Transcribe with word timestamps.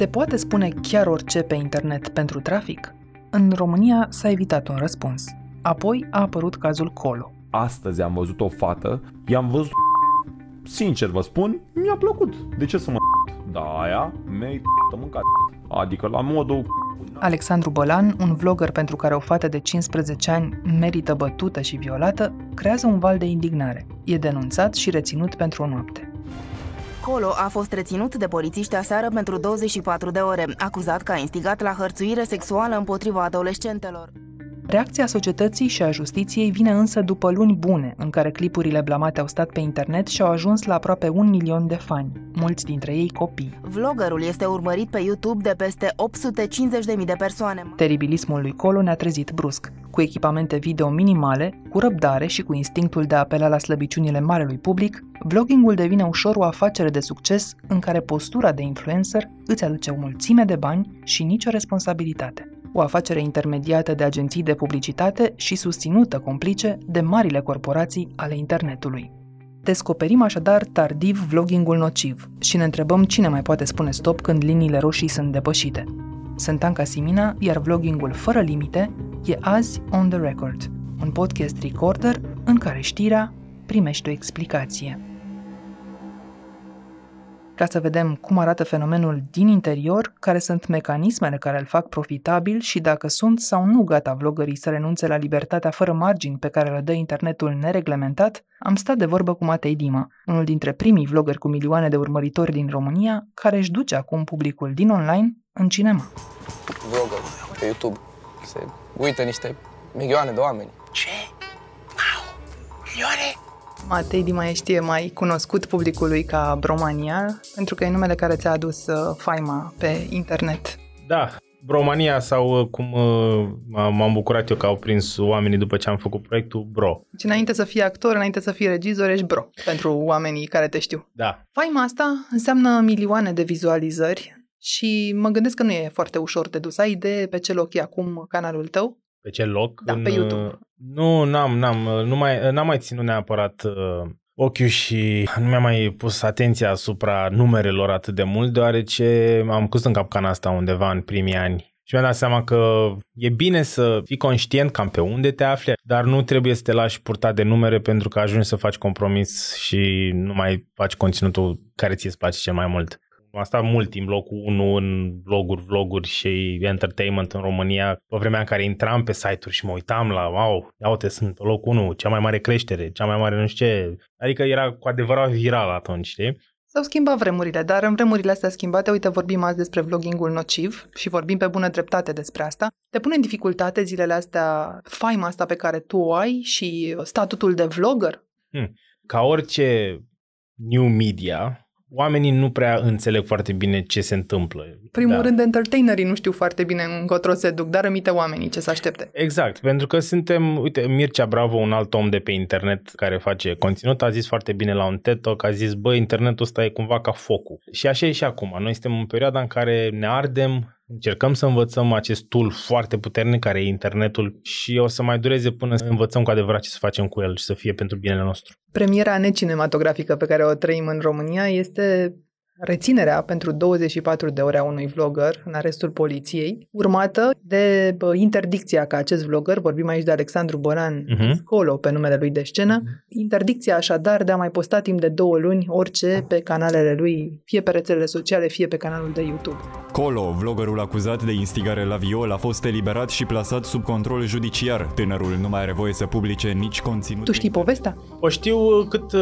Se 0.00 0.06
poate 0.06 0.36
spune 0.36 0.68
chiar 0.82 1.06
orice 1.06 1.42
pe 1.42 1.54
internet 1.54 2.08
pentru 2.08 2.40
trafic? 2.40 2.94
În 3.30 3.52
România 3.54 4.06
s-a 4.10 4.30
evitat 4.30 4.68
un 4.68 4.76
răspuns. 4.76 5.24
Apoi 5.62 6.06
a 6.10 6.20
apărut 6.20 6.56
cazul 6.56 6.88
Colo. 6.88 7.32
Astăzi 7.50 8.02
am 8.02 8.14
văzut 8.14 8.40
o 8.40 8.48
fată, 8.48 9.02
i-am 9.26 9.48
văzut 9.48 9.70
Sincer 10.62 11.08
vă 11.08 11.20
spun, 11.20 11.60
mi-a 11.74 11.96
plăcut. 11.96 12.34
De 12.58 12.64
ce 12.64 12.78
să 12.78 12.90
mă 12.90 12.96
Da, 13.52 13.60
aia 13.60 14.12
mi-ai 14.38 14.62
mâncat. 15.00 15.22
Adică 15.68 16.06
la 16.06 16.20
modul 16.20 16.66
Alexandru 17.14 17.70
Bălan, 17.70 18.16
un 18.20 18.34
vlogger 18.34 18.70
pentru 18.70 18.96
care 18.96 19.14
o 19.14 19.20
fată 19.20 19.48
de 19.48 19.58
15 19.58 20.30
ani 20.30 20.60
merită 20.78 21.14
bătută 21.14 21.60
și 21.60 21.76
violată, 21.76 22.32
creează 22.54 22.86
un 22.86 22.98
val 22.98 23.18
de 23.18 23.26
indignare. 23.26 23.86
E 24.04 24.18
denunțat 24.18 24.74
și 24.74 24.90
reținut 24.90 25.34
pentru 25.34 25.62
o 25.62 25.66
noapte. 25.66 26.09
Colo 27.04 27.32
a 27.36 27.48
fost 27.48 27.72
reținut 27.72 28.14
de 28.14 28.26
polițiști 28.28 28.74
aseară 28.74 29.08
pentru 29.14 29.38
24 29.38 30.10
de 30.10 30.18
ore, 30.18 30.46
acuzat 30.58 31.02
că 31.02 31.12
a 31.12 31.16
instigat 31.16 31.60
la 31.60 31.72
hărțuire 31.72 32.24
sexuală 32.24 32.76
împotriva 32.76 33.24
adolescentelor. 33.24 34.12
Reacția 34.70 35.06
societății 35.06 35.68
și 35.68 35.82
a 35.82 35.90
justiției 35.90 36.50
vine 36.50 36.70
însă 36.70 37.00
după 37.00 37.30
luni 37.30 37.54
bune, 37.54 37.94
în 37.96 38.10
care 38.10 38.30
clipurile 38.30 38.80
blamate 38.80 39.20
au 39.20 39.26
stat 39.26 39.50
pe 39.50 39.60
internet 39.60 40.06
și 40.06 40.22
au 40.22 40.30
ajuns 40.30 40.64
la 40.64 40.74
aproape 40.74 41.08
un 41.08 41.28
milion 41.28 41.66
de 41.66 41.74
fani, 41.74 42.12
mulți 42.34 42.64
dintre 42.64 42.96
ei 42.96 43.08
copii. 43.08 43.60
Vloggerul 43.62 44.22
este 44.22 44.44
urmărit 44.44 44.90
pe 44.90 45.00
YouTube 45.00 45.42
de 45.42 45.54
peste 45.56 45.94
850.000 46.96 47.04
de 47.04 47.14
persoane. 47.18 47.72
Teribilismul 47.76 48.40
lui 48.40 48.52
Colo 48.52 48.82
ne-a 48.82 48.94
trezit 48.94 49.30
brusc. 49.30 49.72
Cu 49.90 50.00
echipamente 50.00 50.56
video 50.56 50.88
minimale, 50.88 51.62
cu 51.70 51.78
răbdare 51.78 52.26
și 52.26 52.42
cu 52.42 52.54
instinctul 52.54 53.04
de 53.04 53.14
a 53.14 53.18
apela 53.18 53.48
la 53.48 53.58
slăbiciunile 53.58 54.20
marelui 54.20 54.58
public, 54.58 55.04
vloggingul 55.24 55.74
devine 55.74 56.04
ușor 56.04 56.36
o 56.36 56.44
afacere 56.44 56.88
de 56.88 57.00
succes 57.00 57.54
în 57.66 57.78
care 57.78 58.00
postura 58.00 58.52
de 58.52 58.62
influencer 58.62 59.30
îți 59.46 59.64
aduce 59.64 59.90
o 59.90 59.96
mulțime 59.98 60.44
de 60.44 60.56
bani 60.56 60.98
și 61.04 61.22
nicio 61.22 61.50
responsabilitate 61.50 62.59
o 62.72 62.80
afacere 62.80 63.20
intermediată 63.20 63.94
de 63.94 64.04
agenții 64.04 64.42
de 64.42 64.54
publicitate 64.54 65.32
și 65.36 65.54
susținută 65.54 66.18
complice 66.18 66.78
de 66.86 67.00
marile 67.00 67.40
corporații 67.40 68.08
ale 68.16 68.36
internetului. 68.36 69.12
Descoperim 69.62 70.22
așadar 70.22 70.64
tardiv 70.64 71.26
vloggingul 71.28 71.76
nociv 71.76 72.30
și 72.38 72.56
ne 72.56 72.64
întrebăm 72.64 73.04
cine 73.04 73.28
mai 73.28 73.42
poate 73.42 73.64
spune 73.64 73.90
stop 73.90 74.20
când 74.20 74.44
liniile 74.44 74.78
roșii 74.78 75.08
sunt 75.08 75.32
depășite. 75.32 75.84
Sunt 76.36 76.62
Anca 76.64 76.84
Simina, 76.84 77.36
iar 77.38 77.58
vloggingul 77.58 78.12
fără 78.12 78.40
limite 78.40 78.90
e 79.24 79.36
azi 79.40 79.82
On 79.90 80.08
The 80.08 80.18
Record, 80.18 80.70
un 81.02 81.10
podcast 81.10 81.62
recorder 81.62 82.20
în 82.44 82.56
care 82.56 82.80
știrea 82.80 83.32
primește 83.66 84.08
o 84.10 84.12
explicație 84.12 85.09
ca 87.60 87.66
să 87.66 87.80
vedem 87.80 88.14
cum 88.14 88.38
arată 88.38 88.64
fenomenul 88.64 89.22
din 89.30 89.48
interior, 89.48 90.12
care 90.20 90.38
sunt 90.38 90.66
mecanismele 90.66 91.36
care 91.36 91.58
îl 91.58 91.64
fac 91.64 91.88
profitabil 91.88 92.60
și 92.60 92.80
dacă 92.80 93.08
sunt 93.08 93.40
sau 93.40 93.64
nu 93.64 93.82
gata 93.82 94.12
vlogării 94.12 94.56
să 94.56 94.70
renunțe 94.70 95.06
la 95.06 95.16
libertatea 95.16 95.70
fără 95.70 95.92
margini 95.92 96.38
pe 96.38 96.48
care 96.48 96.70
le 96.70 96.80
dă 96.80 96.92
internetul 96.92 97.56
nereglementat, 97.60 98.44
am 98.58 98.74
stat 98.74 98.96
de 98.96 99.04
vorbă 99.04 99.34
cu 99.34 99.44
Matei 99.44 99.76
Dima, 99.76 100.06
unul 100.26 100.44
dintre 100.44 100.72
primii 100.72 101.06
vloggeri 101.06 101.38
cu 101.38 101.48
milioane 101.48 101.88
de 101.88 101.96
urmăritori 101.96 102.52
din 102.52 102.68
România, 102.70 103.26
care 103.34 103.56
își 103.56 103.70
duce 103.70 103.96
acum 103.96 104.24
publicul 104.24 104.72
din 104.74 104.90
online 104.90 105.36
în 105.52 105.68
cinema. 105.68 106.04
Vlogger 106.90 107.18
pe 107.58 107.64
YouTube. 107.64 107.98
Se 108.44 108.60
uită 108.96 109.22
niște 109.22 109.56
milioane 109.96 110.30
de 110.30 110.40
oameni. 110.40 110.68
Matei 113.90 114.22
Dima 114.22 114.48
ești 114.48 114.78
mai 114.78 115.10
cunoscut 115.14 115.66
publicului 115.66 116.24
ca 116.24 116.56
Bromania, 116.60 117.40
pentru 117.54 117.74
că 117.74 117.84
e 117.84 117.90
numele 117.90 118.14
care 118.14 118.36
ți-a 118.36 118.50
adus 118.50 118.86
uh, 118.86 119.16
faima 119.16 119.74
pe 119.78 120.06
internet. 120.10 120.78
Da, 121.06 121.28
Bromania 121.64 122.20
sau 122.20 122.60
uh, 122.60 122.66
cum 122.66 122.92
uh, 122.92 123.48
m-am 123.68 124.12
bucurat 124.12 124.50
eu 124.50 124.56
că 124.56 124.66
au 124.66 124.76
prins 124.76 125.16
oamenii 125.18 125.58
după 125.58 125.76
ce 125.76 125.88
am 125.88 125.96
făcut 125.96 126.22
proiectul, 126.22 126.68
Bro. 126.72 127.00
Și 127.18 127.26
înainte 127.26 127.52
să 127.52 127.64
fii 127.64 127.82
actor, 127.82 128.14
înainte 128.14 128.40
să 128.40 128.52
fii 128.52 128.66
regizor, 128.66 129.08
ești 129.08 129.24
Bro, 129.24 129.50
pentru 129.64 129.96
oamenii 129.96 130.46
care 130.46 130.68
te 130.68 130.78
știu. 130.78 131.08
Da. 131.12 131.42
Faima 131.52 131.82
asta 131.82 132.26
înseamnă 132.30 132.80
milioane 132.84 133.32
de 133.32 133.42
vizualizări 133.42 134.44
și 134.58 135.14
mă 135.16 135.28
gândesc 135.28 135.56
că 135.56 135.62
nu 135.62 135.70
e 135.70 135.90
foarte 135.92 136.18
ușor 136.18 136.48
de 136.48 136.58
dus. 136.58 136.78
Ai 136.78 136.90
idee 136.90 137.26
pe 137.26 137.38
ce 137.38 137.52
loc 137.52 137.74
e 137.74 137.80
acum 137.80 138.26
canalul 138.28 138.66
tău? 138.66 138.99
Pe 139.20 139.30
ce 139.30 139.44
loc? 139.44 139.80
Da, 139.84 139.92
în, 139.92 140.02
pe 140.02 140.10
YouTube. 140.10 140.58
Nu, 140.74 141.24
n-am, 141.24 141.58
n-am, 141.58 142.06
nu 142.06 142.16
mai, 142.16 142.50
n-am 142.52 142.66
mai 142.66 142.78
ținut 142.78 143.04
neapărat 143.04 143.62
uh, 143.62 144.10
ochiul 144.34 144.66
și 144.66 145.28
nu 145.38 145.44
mi-am 145.46 145.62
mai 145.62 145.94
pus 145.96 146.22
atenția 146.22 146.70
asupra 146.70 147.28
numerelor 147.30 147.90
atât 147.90 148.14
de 148.14 148.22
mult, 148.22 148.52
deoarece 148.52 149.44
am 149.50 149.66
cus 149.66 149.84
în 149.84 149.92
capcana 149.92 150.28
asta 150.28 150.50
undeva 150.50 150.90
în 150.90 151.00
primii 151.00 151.36
ani. 151.36 151.74
Și 151.82 151.94
mi-am 151.94 152.06
dat 152.06 152.16
seama 152.16 152.44
că 152.44 152.90
e 153.14 153.28
bine 153.28 153.62
să 153.62 154.00
fii 154.04 154.16
conștient 154.16 154.70
cam 154.70 154.88
pe 154.88 155.00
unde 155.00 155.30
te 155.30 155.44
afli, 155.44 155.72
dar 155.82 156.04
nu 156.04 156.22
trebuie 156.22 156.54
să 156.54 156.62
te 156.62 156.72
lași 156.72 157.02
purta 157.02 157.32
de 157.32 157.42
numere 157.42 157.80
pentru 157.80 158.08
că 158.08 158.18
ajungi 158.18 158.48
să 158.48 158.56
faci 158.56 158.76
compromis 158.78 159.56
și 159.56 160.10
nu 160.14 160.34
mai 160.34 160.68
faci 160.74 160.94
conținutul 160.94 161.60
care 161.74 161.94
ți-e 161.94 162.10
place 162.18 162.38
cel 162.38 162.54
mai 162.54 162.66
mult. 162.66 162.98
Am 163.32 163.42
stat 163.42 163.62
mult 163.62 163.90
timp 163.90 164.08
locul 164.08 164.42
1 164.44 164.74
în 164.74 165.20
bloguri, 165.22 165.62
vloguri 165.62 166.08
și 166.08 166.58
entertainment 166.62 167.32
în 167.32 167.40
România, 167.40 167.94
pe 167.94 168.16
vremea 168.16 168.40
în 168.40 168.46
care 168.46 168.64
intram 168.64 169.04
pe 169.04 169.12
site-uri 169.12 169.54
și 169.54 169.64
mă 169.64 169.72
uitam 169.72 170.10
la, 170.10 170.26
wow, 170.26 170.68
ia 170.80 170.88
uite, 170.88 171.08
sunt 171.08 171.34
pe 171.34 171.42
locul 171.42 171.76
1, 171.76 171.92
cea 171.92 172.08
mai 172.08 172.20
mare 172.20 172.38
creștere, 172.38 172.90
cea 172.90 173.06
mai 173.06 173.18
mare 173.18 173.40
nu 173.40 173.46
știu 173.46 173.66
ce. 173.66 173.96
Adică 174.16 174.42
era 174.42 174.72
cu 174.72 174.88
adevărat 174.88 175.30
viral 175.30 175.70
atunci, 175.70 176.06
știi? 176.06 176.36
S-au 176.72 176.82
schimbat 176.82 177.18
vremurile, 177.18 177.62
dar 177.62 177.82
în 177.82 177.94
vremurile 177.94 178.30
astea 178.30 178.48
schimbate, 178.48 178.90
uite, 178.90 179.08
vorbim 179.08 179.42
azi 179.42 179.56
despre 179.56 179.80
vloggingul 179.80 180.30
nociv 180.30 180.88
și 180.94 181.08
vorbim 181.08 181.38
pe 181.38 181.48
bună 181.48 181.68
dreptate 181.68 182.12
despre 182.12 182.42
asta. 182.42 182.68
Te 182.90 183.00
pune 183.00 183.14
în 183.14 183.20
dificultate 183.20 183.82
zilele 183.82 184.12
astea 184.12 184.80
faima 184.82 185.26
asta 185.26 185.46
pe 185.46 185.54
care 185.54 185.78
tu 185.78 185.96
o 185.96 186.14
ai 186.14 186.40
și 186.42 186.96
statutul 187.02 187.54
de 187.54 187.64
vlogger? 187.64 188.24
Hmm. 188.50 188.74
Ca 189.06 189.20
orice 189.20 189.98
new 190.54 190.84
media, 190.84 191.69
oamenii 191.92 192.30
nu 192.30 192.50
prea 192.50 192.80
înțeleg 192.82 193.26
foarte 193.26 193.52
bine 193.52 193.82
ce 193.82 194.00
se 194.00 194.14
întâmplă. 194.14 194.64
Primul 194.90 195.16
da. 195.16 195.22
rând, 195.22 195.40
entertainerii 195.40 196.04
nu 196.04 196.14
știu 196.14 196.32
foarte 196.32 196.64
bine 196.64 196.82
încotro 197.00 197.32
se 197.32 197.50
duc, 197.50 197.68
dar 197.68 197.82
rămite 197.84 198.10
oamenii 198.10 198.48
ce 198.48 198.60
să 198.60 198.70
aștepte. 198.70 199.10
Exact, 199.12 199.58
pentru 199.58 199.86
că 199.86 199.98
suntem, 199.98 200.58
uite, 200.58 200.86
Mircea 200.88 201.26
Bravo, 201.26 201.56
un 201.56 201.72
alt 201.72 201.94
om 201.94 202.08
de 202.08 202.18
pe 202.18 202.32
internet 202.32 202.88
care 202.88 203.18
face 203.18 203.54
conținut, 203.54 204.02
a 204.02 204.10
zis 204.10 204.26
foarte 204.26 204.52
bine 204.52 204.74
la 204.74 204.86
un 204.86 204.98
TED 204.98 205.20
Talk, 205.20 205.44
a 205.44 205.50
zis, 205.50 205.74
bă, 205.74 205.94
internetul 205.94 206.44
ăsta 206.44 206.64
e 206.64 206.68
cumva 206.68 207.00
ca 207.00 207.12
focul. 207.12 207.58
Și 207.72 207.86
așa 207.86 208.06
e 208.06 208.12
și 208.12 208.24
acum. 208.24 208.56
Noi 208.58 208.72
suntem 208.72 208.98
în 208.98 209.06
perioada 209.06 209.40
în 209.40 209.46
care 209.46 209.88
ne 209.88 210.06
ardem, 210.06 210.79
Încercăm 210.92 211.34
să 211.34 211.46
învățăm 211.46 211.92
acest 211.92 212.24
tool 212.24 212.50
foarte 212.50 212.98
puternic 212.98 213.40
care 213.40 213.60
e 213.60 213.66
internetul 213.66 214.40
și 214.42 214.78
o 214.78 214.86
să 214.86 215.02
mai 215.02 215.18
dureze 215.18 215.50
până 215.50 215.76
să 215.76 215.84
învățăm 215.84 216.22
cu 216.22 216.30
adevărat 216.30 216.60
ce 216.60 216.68
să 216.68 216.76
facem 216.80 217.06
cu 217.06 217.20
el 217.20 217.36
și 217.36 217.44
să 217.44 217.54
fie 217.54 217.72
pentru 217.72 217.96
binele 217.96 218.22
nostru. 218.22 218.56
Premiera 218.72 219.18
necinematografică 219.18 220.16
pe 220.16 220.26
care 220.26 220.44
o 220.44 220.54
trăim 220.54 220.86
în 220.86 220.98
România 221.00 221.48
este 221.48 222.14
reținerea 222.60 223.22
pentru 223.22 223.52
24 223.52 224.30
de 224.30 224.40
ore 224.40 224.58
a 224.58 224.62
unui 224.62 224.86
vlogger 224.86 225.42
în 225.44 225.54
arestul 225.54 225.90
poliției, 225.90 226.68
urmată 226.70 227.30
de 227.40 227.96
interdicția 228.12 228.84
ca 228.84 228.96
acest 228.96 229.24
vlogger, 229.24 229.58
vorbim 229.58 229.88
aici 229.88 230.04
de 230.04 230.10
Alexandru 230.10 230.58
Boran, 230.58 231.04
uh-huh. 231.04 231.32
Scolo 231.36 231.76
pe 231.76 231.90
numele 231.90 232.16
lui 232.20 232.30
de 232.30 232.42
scenă, 232.44 232.82
uh-huh. 232.82 233.04
interdicția 233.08 233.76
așadar 233.76 234.24
de 234.24 234.32
a 234.32 234.36
mai 234.36 234.50
posta 234.50 234.80
timp 234.80 235.00
de 235.00 235.08
două 235.08 235.38
luni 235.38 235.64
orice 235.68 236.24
pe 236.28 236.40
canalele 236.40 236.94
lui, 236.98 237.40
fie 237.44 237.60
pe 237.60 237.70
rețelele 237.70 238.06
sociale, 238.06 238.48
fie 238.48 238.66
pe 238.66 238.76
canalul 238.76 239.10
de 239.14 239.22
YouTube. 239.22 239.58
Colo, 239.92 240.34
vloggerul 240.38 240.80
acuzat 240.80 241.24
de 241.24 241.32
instigare 241.32 241.84
la 241.84 241.96
viol, 241.96 242.32
a 242.32 242.36
fost 242.36 242.64
eliberat 242.64 243.10
și 243.10 243.24
plasat 243.24 243.64
sub 243.64 243.82
control 243.82 244.26
judiciar. 244.26 244.86
Tânărul 244.94 245.36
nu 245.40 245.48
mai 245.48 245.60
are 245.60 245.72
voie 245.72 245.92
să 245.92 246.06
publice 246.06 246.50
nici 246.50 246.80
conținut. 246.80 247.24
Tu 247.24 247.32
știi 247.32 247.50
povestea? 247.50 247.96
O 248.20 248.28
știu 248.28 248.84
cât 248.88 249.12
uh, 249.12 249.20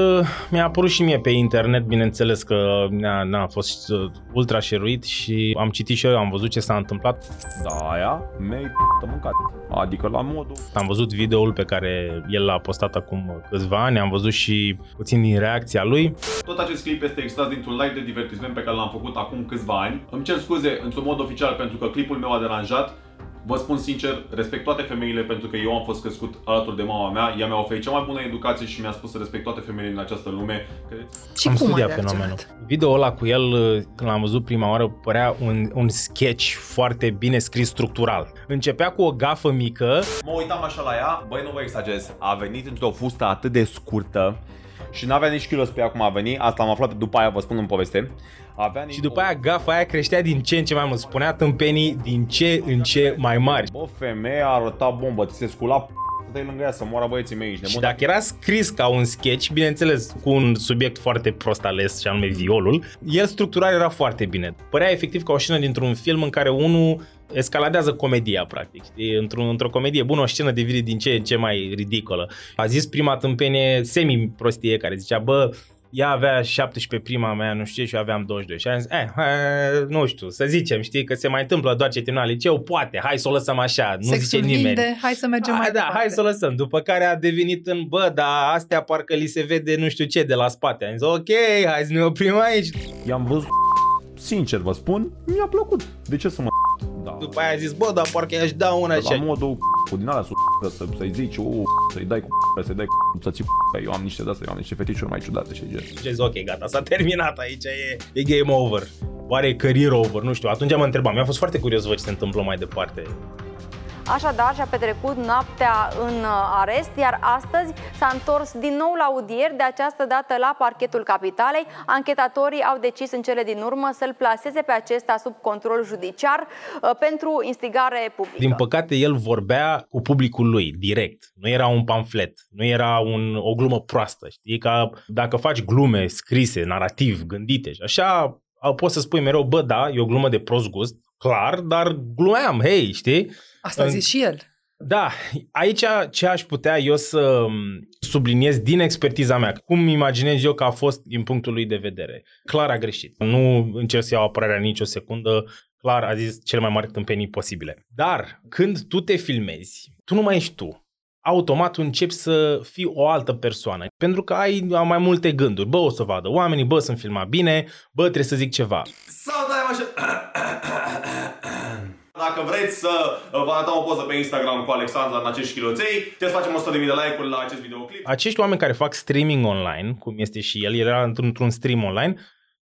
mi-a 0.50 0.64
apărut 0.64 0.90
și 0.90 1.02
mie 1.02 1.18
pe 1.18 1.30
internet, 1.30 1.84
bineînțeles 1.84 2.42
că 2.42 2.86
ne-a 2.90 3.24
na, 3.28 3.42
a 3.42 3.46
fost 3.46 3.90
uh, 3.90 4.10
ultra 4.32 4.60
șeruit 4.60 5.04
și 5.04 5.56
am 5.58 5.70
citit 5.70 5.96
și 5.96 6.06
eu, 6.06 6.18
am 6.18 6.30
văzut 6.30 6.50
ce 6.50 6.60
s-a 6.60 6.76
întâmplat. 6.76 7.24
Da, 7.62 7.88
aia 7.90 8.22
mi-ai 8.38 8.70
mâncat. 9.06 9.32
Adică 9.70 10.08
la 10.08 10.20
modul... 10.20 10.56
Am 10.74 10.86
văzut 10.86 11.12
videoul 11.12 11.52
pe 11.52 11.64
care 11.64 12.22
el 12.28 12.44
l-a 12.44 12.58
postat 12.58 12.94
acum 12.94 13.42
câțiva 13.50 13.84
ani, 13.84 13.98
am 13.98 14.10
văzut 14.10 14.32
și 14.32 14.78
puțin 14.96 15.22
din 15.22 15.38
reacția 15.38 15.84
lui. 15.84 16.14
Tot 16.44 16.58
acest 16.58 16.82
clip 16.82 17.02
este 17.02 17.20
extras 17.20 17.48
dintr-un 17.48 17.76
live 17.76 17.94
de 17.94 18.04
divertisment 18.04 18.54
pe 18.54 18.62
care 18.62 18.76
l-am 18.76 18.90
făcut 18.90 19.16
acum 19.16 19.44
câțiva 19.48 19.80
ani. 19.80 20.02
Îmi 20.10 20.24
cer 20.24 20.38
scuze 20.38 20.80
într-un 20.84 21.04
mod 21.06 21.20
oficial 21.20 21.54
pentru 21.54 21.76
că 21.76 21.86
clipul 21.86 22.16
meu 22.16 22.32
a 22.32 22.40
deranjat. 22.40 22.94
Vă 23.46 23.56
spun 23.56 23.78
sincer, 23.78 24.22
respect 24.34 24.64
toate 24.64 24.82
femeile 24.82 25.22
pentru 25.22 25.48
că 25.48 25.56
eu 25.56 25.76
am 25.76 25.84
fost 25.84 26.00
crescut 26.00 26.34
alături 26.44 26.76
de 26.76 26.82
mama 26.82 27.10
mea. 27.10 27.34
Ea 27.38 27.46
mi-a 27.46 27.58
oferit 27.58 27.82
cea 27.82 27.90
mai 27.90 28.04
bună 28.06 28.20
educație 28.20 28.66
și 28.66 28.80
mi-a 28.80 28.92
spus 28.92 29.10
să 29.10 29.18
respect 29.18 29.44
toate 29.44 29.60
femeile 29.60 29.90
din 29.90 29.98
această 29.98 30.30
lume. 30.30 30.66
Și 31.36 31.48
am 31.48 31.54
cum 31.54 31.66
studiat 31.66 31.94
fenomenul. 31.94 32.36
Video 32.66 32.92
ăla 32.92 33.12
cu 33.12 33.26
el, 33.26 33.52
când 33.96 34.10
l-am 34.10 34.20
văzut 34.20 34.44
prima 34.44 34.70
oară, 34.70 34.88
părea 34.88 35.36
un, 35.42 35.70
un 35.74 35.88
sketch 35.88 36.44
foarte 36.52 37.10
bine 37.10 37.38
scris 37.38 37.68
structural. 37.68 38.32
Începea 38.46 38.90
cu 38.90 39.02
o 39.02 39.12
gafă 39.12 39.50
mică. 39.50 40.02
Mă 40.24 40.32
uitam 40.36 40.62
așa 40.62 40.82
la 40.82 40.94
ea, 40.94 41.24
băi 41.28 41.40
nu 41.44 41.50
vă 41.50 41.60
exagerez, 41.60 42.12
a 42.18 42.34
venit 42.34 42.66
într-o 42.66 42.90
fustă 42.90 43.24
atât 43.24 43.52
de 43.52 43.64
scurtă, 43.64 44.38
și 44.90 45.06
n-avea 45.06 45.28
nici 45.28 45.46
kilos 45.46 45.68
pe 45.68 45.80
ea 45.80 45.90
cum 45.90 46.02
a 46.02 46.08
venit, 46.08 46.40
asta 46.40 46.62
am 46.62 46.70
aflat 46.70 46.94
după 46.94 47.18
aia, 47.18 47.28
vă 47.28 47.40
spun 47.40 47.56
în 47.56 47.66
poveste. 47.66 48.10
Avea 48.60 48.82
nici 48.82 48.94
Și 48.94 49.00
după 49.00 49.20
aia 49.20 49.34
gafa 49.34 49.72
aia 49.72 49.84
creștea 49.84 50.22
din 50.22 50.40
ce 50.40 50.58
în 50.58 50.64
ce 50.64 50.74
mai 50.74 50.84
mult. 50.86 50.98
Spunea 50.98 51.32
tâmpenii 51.32 51.98
din 52.02 52.26
ce 52.26 52.62
în 52.66 52.82
ce 52.82 53.14
mai 53.16 53.38
mari. 53.38 53.70
Bă, 53.72 53.84
femeia 53.98 54.48
arăta 54.48 54.90
bombă, 54.90 55.26
ți 55.26 55.36
se 55.36 55.46
scula 55.46 55.86
p- 55.86 56.32
de 56.32 56.38
lângă 56.46 56.62
ea 56.62 56.72
să 56.72 56.84
moară 56.84 57.06
băieții 57.08 57.36
mei 57.36 57.48
aici. 57.48 57.66
Și 57.66 57.78
dacă 57.78 58.04
era 58.04 58.18
scris 58.20 58.70
ca 58.70 58.86
un 58.88 59.04
sketch, 59.04 59.48
bineînțeles, 59.50 60.16
cu 60.22 60.30
un 60.30 60.54
subiect 60.54 60.98
foarte 60.98 61.30
prost 61.30 61.64
ales, 61.64 62.00
și 62.00 62.06
anume 62.08 62.26
violul, 62.26 62.84
el 63.08 63.26
structurat 63.26 63.72
era 63.72 63.88
foarte 63.88 64.26
bine. 64.26 64.54
Părea 64.70 64.90
efectiv 64.90 65.22
ca 65.22 65.32
o 65.32 65.38
scenă 65.38 65.58
dintr-un 65.58 65.94
film 65.94 66.22
în 66.22 66.30
care 66.30 66.50
unul 66.50 67.06
escaladează 67.32 67.92
comedia, 67.92 68.44
practic. 68.44 68.84
Știi? 68.84 69.14
Într-o, 69.14 69.42
într-o 69.42 69.70
comedie 69.70 70.02
bună, 70.02 70.20
o 70.20 70.26
scenă 70.26 70.50
devine 70.50 70.78
din 70.78 70.98
ce 70.98 71.10
în 71.10 71.22
ce 71.22 71.36
mai 71.36 71.72
ridicolă. 71.76 72.30
A 72.56 72.66
zis 72.66 72.86
prima 72.86 73.16
tâmpenie 73.16 73.84
semi-prostie 73.84 74.76
care 74.76 74.96
zicea, 74.96 75.18
bă, 75.18 75.50
ea 75.90 76.08
avea 76.10 76.42
17 76.42 77.10
prima 77.10 77.34
mea, 77.34 77.52
nu 77.52 77.64
știu 77.64 77.82
ce, 77.82 77.88
și 77.88 77.94
eu 77.94 78.00
aveam 78.00 78.24
22. 78.26 78.58
Și 78.58 78.68
am 78.68 78.78
zis, 78.78 78.90
eh, 78.90 79.04
eh, 79.16 79.84
nu 79.88 80.06
știu, 80.06 80.28
să 80.28 80.44
zicem, 80.46 80.80
știi, 80.82 81.04
că 81.04 81.14
se 81.14 81.28
mai 81.28 81.42
întâmplă 81.42 81.74
doar 81.74 81.90
ce 81.90 82.02
termina 82.02 82.24
liceu, 82.24 82.60
poate, 82.60 83.00
hai 83.02 83.18
să 83.18 83.28
o 83.28 83.32
lăsăm 83.32 83.58
așa, 83.58 83.96
nu 84.00 84.06
Sexul 84.06 84.24
zice 84.24 84.36
nimeni. 84.38 84.62
vinde, 84.64 84.96
hai 85.02 85.12
să 85.14 85.26
mergem 85.26 85.52
mai 85.54 85.62
Hai, 85.62 85.72
da, 85.72 85.78
departe. 85.78 85.98
hai 85.98 86.10
să 86.10 86.20
o 86.20 86.24
lăsăm. 86.24 86.54
După 86.56 86.80
care 86.80 87.04
a 87.04 87.16
devenit 87.16 87.66
în, 87.66 87.84
bă, 87.88 88.12
dar 88.14 88.54
astea 88.54 88.82
parcă 88.82 89.14
li 89.14 89.26
se 89.26 89.42
vede 89.42 89.76
nu 89.76 89.88
știu 89.88 90.04
ce 90.04 90.22
de 90.22 90.34
la 90.34 90.48
spate. 90.48 90.84
Am 90.84 90.90
zis, 90.96 91.00
ok, 91.06 91.28
hai 91.66 91.82
să 91.84 91.92
ne 91.92 92.02
oprim 92.02 92.40
aici. 92.40 92.68
I-am 93.06 93.24
văzut, 93.24 93.48
sincer 94.14 94.58
vă 94.58 94.72
spun, 94.72 95.12
mi-a 95.26 95.46
plăcut. 95.50 95.86
De 96.04 96.16
ce 96.16 96.28
să 96.28 96.42
mă 96.42 96.48
da. 97.08 97.16
După 97.20 97.40
aia 97.40 97.52
a 97.52 97.56
zis, 97.56 97.72
bă, 97.72 97.90
dar 97.94 98.08
parcă 98.12 98.34
i-aș 98.34 98.52
da 98.52 98.70
una 98.70 98.94
La 98.94 99.00
și 99.00 99.20
modul 99.20 99.56
cu 99.90 99.96
din 99.96 100.08
alea 100.08 100.22
să, 100.62 100.68
să, 100.68 100.84
să-i 100.96 101.12
zici, 101.12 101.36
u, 101.36 101.62
să-i 101.92 102.04
dai 102.04 102.20
cu 102.20 102.28
să-i 102.64 102.74
dai 102.74 102.86
cu 102.86 103.18
să 103.22 103.30
ții 103.30 103.44
Eu 103.84 103.92
am 103.92 104.02
niște 104.02 104.22
de-astea, 104.22 104.46
eu 104.48 104.52
am 104.52 104.58
niște 104.58 104.74
fetișuri 104.74 105.10
mai 105.10 105.20
ciudate 105.20 105.54
și 105.54 105.62
gen. 105.70 105.80
Și 105.80 105.96
zis, 105.98 106.18
ok, 106.18 106.44
gata, 106.44 106.66
s-a 106.66 106.82
terminat 106.82 107.38
aici, 107.38 107.64
e, 107.64 107.96
e 108.12 108.22
game 108.22 108.52
over. 108.52 108.82
Oare 109.28 109.46
e 109.46 109.54
career 109.54 109.92
over? 109.92 110.22
Nu 110.22 110.32
știu, 110.32 110.48
atunci 110.48 110.76
mă 110.76 110.84
întrebam. 110.84 111.14
Mi-a 111.14 111.24
fost 111.24 111.38
foarte 111.38 111.58
curios 111.58 111.82
să 111.82 111.88
văd 111.88 111.96
ce 111.96 112.02
se 112.02 112.10
întâmplă 112.10 112.42
mai 112.42 112.56
departe. 112.56 113.02
Așadar, 114.14 114.54
și-a 114.54 114.66
petrecut 114.70 115.16
noaptea 115.16 115.74
în 116.06 116.14
uh, 116.14 116.58
arest, 116.62 116.90
iar 116.98 117.18
astăzi 117.20 117.72
s-a 117.98 118.10
întors 118.12 118.52
din 118.58 118.74
nou 118.76 118.92
la 118.98 119.04
audieri, 119.04 119.56
de 119.56 119.62
această 119.62 120.04
dată 120.08 120.34
la 120.38 120.54
parchetul 120.58 121.02
capitalei. 121.02 121.66
Anchetatorii 121.86 122.62
au 122.62 122.78
decis 122.78 123.12
în 123.12 123.22
cele 123.22 123.42
din 123.42 123.60
urmă 123.62 123.90
să-l 123.92 124.14
plaseze 124.18 124.60
pe 124.62 124.72
acesta 124.72 125.16
sub 125.16 125.34
control 125.40 125.84
judiciar 125.84 126.40
uh, 126.46 126.90
pentru 126.98 127.40
instigare 127.42 128.12
publică. 128.16 128.38
Din 128.38 128.54
păcate, 128.54 128.94
el 128.94 129.14
vorbea 129.16 129.86
cu 129.90 130.00
publicul 130.00 130.48
lui, 130.48 130.72
direct. 130.72 131.30
Nu 131.34 131.48
era 131.48 131.66
un 131.66 131.84
pamflet, 131.84 132.32
nu 132.50 132.64
era 132.64 132.98
un, 132.98 133.36
o 133.36 133.54
glumă 133.54 133.80
proastă. 133.80 134.28
Știi, 134.28 134.58
ca 134.58 134.90
dacă 135.06 135.36
faci 135.36 135.64
glume 135.64 136.06
scrise, 136.06 136.62
narrativ, 136.64 137.22
gândite 137.22 137.72
și 137.72 137.82
așa, 137.82 138.40
poți 138.76 138.94
să 138.94 139.00
spui 139.00 139.20
mereu, 139.20 139.42
bă, 139.42 139.62
da, 139.62 139.88
e 139.88 140.00
o 140.00 140.06
glumă 140.06 140.28
de 140.28 140.38
prost 140.38 140.70
gust, 140.70 140.96
clar, 141.18 141.60
dar 141.60 141.92
glumeam, 142.14 142.60
hei, 142.60 142.92
știi? 142.92 143.30
Asta 143.60 143.82
a 143.82 143.84
În- 143.84 143.90
zis 143.90 144.06
și 144.06 144.22
el. 144.22 144.38
Da, 144.80 145.10
aici 145.50 145.84
ce 146.10 146.26
aș 146.26 146.42
putea 146.42 146.78
eu 146.78 146.96
să 146.96 147.46
subliniez 148.00 148.58
din 148.58 148.80
expertiza 148.80 149.38
mea, 149.38 149.52
cum 149.64 149.86
imaginez 149.88 150.44
eu 150.44 150.54
că 150.54 150.64
a 150.64 150.70
fost 150.70 151.02
din 151.02 151.22
punctul 151.22 151.52
lui 151.52 151.66
de 151.66 151.76
vedere. 151.76 152.24
Clar 152.44 152.70
a 152.70 152.78
greșit. 152.78 153.22
Nu 153.22 153.70
încerc 153.74 154.02
să 154.04 154.14
iau 154.14 154.24
apărarea 154.24 154.58
nicio 154.58 154.84
secundă, 154.84 155.44
clar 155.76 156.02
a 156.04 156.14
zis 156.14 156.38
cele 156.44 156.60
mai 156.60 156.70
mari 156.70 156.90
tâmpenii 156.90 157.28
posibile. 157.28 157.86
Dar 157.94 158.40
când 158.48 158.80
tu 158.88 159.00
te 159.00 159.16
filmezi, 159.16 159.92
tu 160.04 160.14
nu 160.14 160.22
mai 160.22 160.36
ești 160.36 160.54
tu. 160.54 160.82
Automat 161.20 161.72
tu 161.72 161.82
începi 161.84 162.12
să 162.12 162.60
fii 162.62 162.90
o 162.94 163.08
altă 163.08 163.32
persoană. 163.32 163.86
Pentru 163.96 164.22
că 164.22 164.34
ai 164.34 164.66
mai 164.84 164.98
multe 164.98 165.32
gânduri. 165.32 165.68
Bă, 165.68 165.76
o 165.76 165.90
să 165.90 166.02
vadă 166.02 166.28
oamenii, 166.30 166.64
bă, 166.64 166.78
sunt 166.78 166.98
filmat 166.98 167.28
bine, 167.28 167.66
bă, 167.92 168.02
trebuie 168.02 168.24
să 168.24 168.36
zic 168.36 168.52
ceva. 168.52 168.82
Salutare, 169.72 170.30
așa. 170.32 171.58
Dacă 172.12 172.42
vreți 172.46 172.78
să 172.78 172.88
vă 173.32 173.52
arătăm 173.52 173.74
o 173.76 173.82
poză 173.82 174.02
pe 174.02 174.14
Instagram 174.14 174.64
cu 174.64 174.70
Alexandra 174.70 175.18
în 175.18 175.26
acești 175.26 175.54
chiloței, 175.54 176.00
trebuie 176.18 176.28
să 176.28 176.36
facem 176.36 176.72
100.000 176.72 176.86
de 176.86 176.92
like-uri 176.92 177.28
la 177.28 177.38
acest 177.38 177.60
videoclip. 177.60 178.06
acești 178.06 178.40
oameni 178.40 178.58
care 178.60 178.72
fac 178.72 178.94
streaming 178.94 179.46
online, 179.46 179.96
cum 179.98 180.14
este 180.18 180.40
și 180.40 180.64
el, 180.64 180.74
el 180.74 180.86
era 180.86 181.10
într- 181.10 181.22
într-un 181.22 181.50
stream 181.50 181.84
online, 181.84 182.14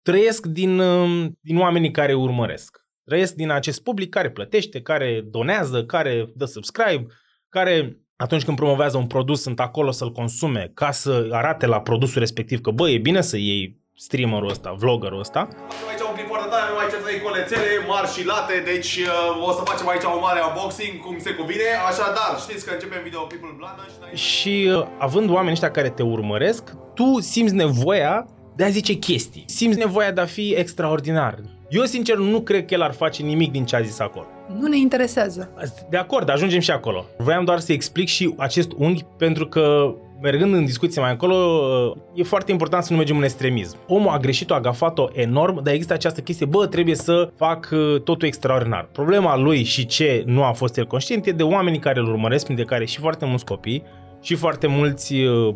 trăiesc 0.03 0.47
din, 0.47 0.79
um, 0.79 1.39
din 1.41 1.59
oamenii 1.59 1.91
care 1.91 2.13
îi 2.13 2.19
urmăresc. 2.19 2.87
Trăiesc 3.05 3.35
din 3.35 3.51
acest 3.51 3.83
public 3.83 4.11
care 4.11 4.31
plătește, 4.31 4.81
care 4.81 5.21
donează, 5.25 5.85
care 5.85 6.33
dă 6.35 6.45
subscribe, 6.45 7.07
care 7.49 7.97
atunci 8.17 8.45
când 8.45 8.57
promovează 8.57 8.97
un 8.97 9.07
produs 9.07 9.41
sunt 9.41 9.61
acolo 9.61 9.91
să-l 9.91 10.13
consume 10.13 10.71
ca 10.75 10.91
să 10.91 11.29
arate 11.31 11.67
la 11.67 11.81
produsul 11.81 12.19
respectiv 12.19 12.61
că 12.61 12.71
bă, 12.71 12.91
e 12.91 12.99
bine 12.99 13.21
să 13.21 13.37
iei 13.37 13.81
streamerul 14.07 14.51
ăsta, 14.51 14.71
vloggerul 14.83 15.19
ăsta. 15.27 15.41
Facem 15.69 15.89
aici 15.93 16.03
un 16.11 16.15
clip 16.17 16.27
foarte 16.33 16.49
tare, 16.53 16.63
avem 16.67 16.79
aici 16.85 16.97
trei 17.07 17.21
colețele 17.27 17.67
mari 17.93 18.09
și 18.15 18.23
late, 18.33 18.55
deci 18.73 18.93
uh, 18.97 19.49
o 19.49 19.51
să 19.57 19.61
facem 19.71 19.89
aici 19.93 20.07
un 20.17 20.21
mare 20.29 20.41
unboxing, 20.49 20.95
cum 21.05 21.17
se 21.27 21.31
cuvine. 21.41 21.69
Așadar, 21.91 22.31
știți 22.45 22.63
că 22.67 22.71
începem 22.73 23.01
videoclipul 23.09 23.53
Blană 23.61 23.83
și 23.91 23.95
înainte- 23.99 24.21
Și 24.31 24.55
uh, 24.75 24.87
având 25.07 25.29
oamenii 25.37 25.57
ăștia 25.59 25.71
care 25.77 25.91
te 25.99 26.03
urmăresc, 26.17 26.63
tu 26.99 27.09
simți 27.21 27.55
nevoia 27.65 28.15
de 28.59 28.65
a 28.65 28.69
zice 28.79 28.93
chestii. 29.09 29.45
Simți 29.61 29.79
nevoia 29.79 30.11
de 30.13 30.21
a 30.21 30.25
fi 30.37 30.47
extraordinar. 30.63 31.35
Eu, 31.79 31.85
sincer, 31.85 32.17
nu 32.17 32.41
cred 32.41 32.65
că 32.67 32.75
el 32.75 32.83
ar 32.83 32.93
face 33.03 33.23
nimic 33.23 33.51
din 33.51 33.65
ce 33.65 33.77
a 33.77 33.81
zis 33.81 33.99
acolo. 34.01 34.27
Nu 34.59 34.67
ne 34.67 34.77
interesează. 34.79 35.51
De 35.91 35.97
acord, 35.97 36.31
ajungem 36.31 36.61
și 36.61 36.71
acolo. 36.71 37.05
Vreau 37.19 37.43
doar 37.45 37.59
să 37.59 37.73
explic 37.73 38.09
și 38.09 38.35
acest 38.37 38.71
unghi 38.77 39.05
pentru 39.19 39.47
că 39.47 39.95
mergând 40.21 40.55
în 40.55 40.65
discuție 40.65 41.01
mai 41.01 41.11
încolo, 41.11 41.37
e 42.15 42.23
foarte 42.23 42.51
important 42.51 42.85
să 42.85 42.93
nu 42.93 42.99
mergem 42.99 43.17
în 43.17 43.23
extremism. 43.23 43.77
Omul 43.87 44.13
a 44.13 44.19
greșit-o, 44.19 44.55
a 44.55 44.61
gafat-o 44.61 45.09
enorm, 45.13 45.63
dar 45.63 45.73
există 45.73 45.93
această 45.93 46.21
chestie, 46.21 46.47
bă, 46.47 46.67
trebuie 46.67 46.95
să 46.95 47.31
fac 47.37 47.69
uh, 47.73 48.01
totul 48.01 48.27
extraordinar. 48.27 48.89
Problema 48.93 49.37
lui 49.37 49.63
și 49.63 49.87
ce 49.87 50.23
nu 50.27 50.45
a 50.45 50.53
fost 50.53 50.77
el 50.77 50.87
conștient 50.87 51.27
e 51.27 51.31
de 51.31 51.43
oamenii 51.43 51.79
care 51.79 52.01
îl 52.01 52.09
urmăresc, 52.09 52.45
printre 52.45 52.65
care 52.65 52.85
și 52.85 52.99
foarte 52.99 53.25
mulți 53.25 53.45
copii 53.45 53.83
și 54.23 54.35
foarte 54.35 54.67
mulți 54.67 55.15
uh, 55.15 55.55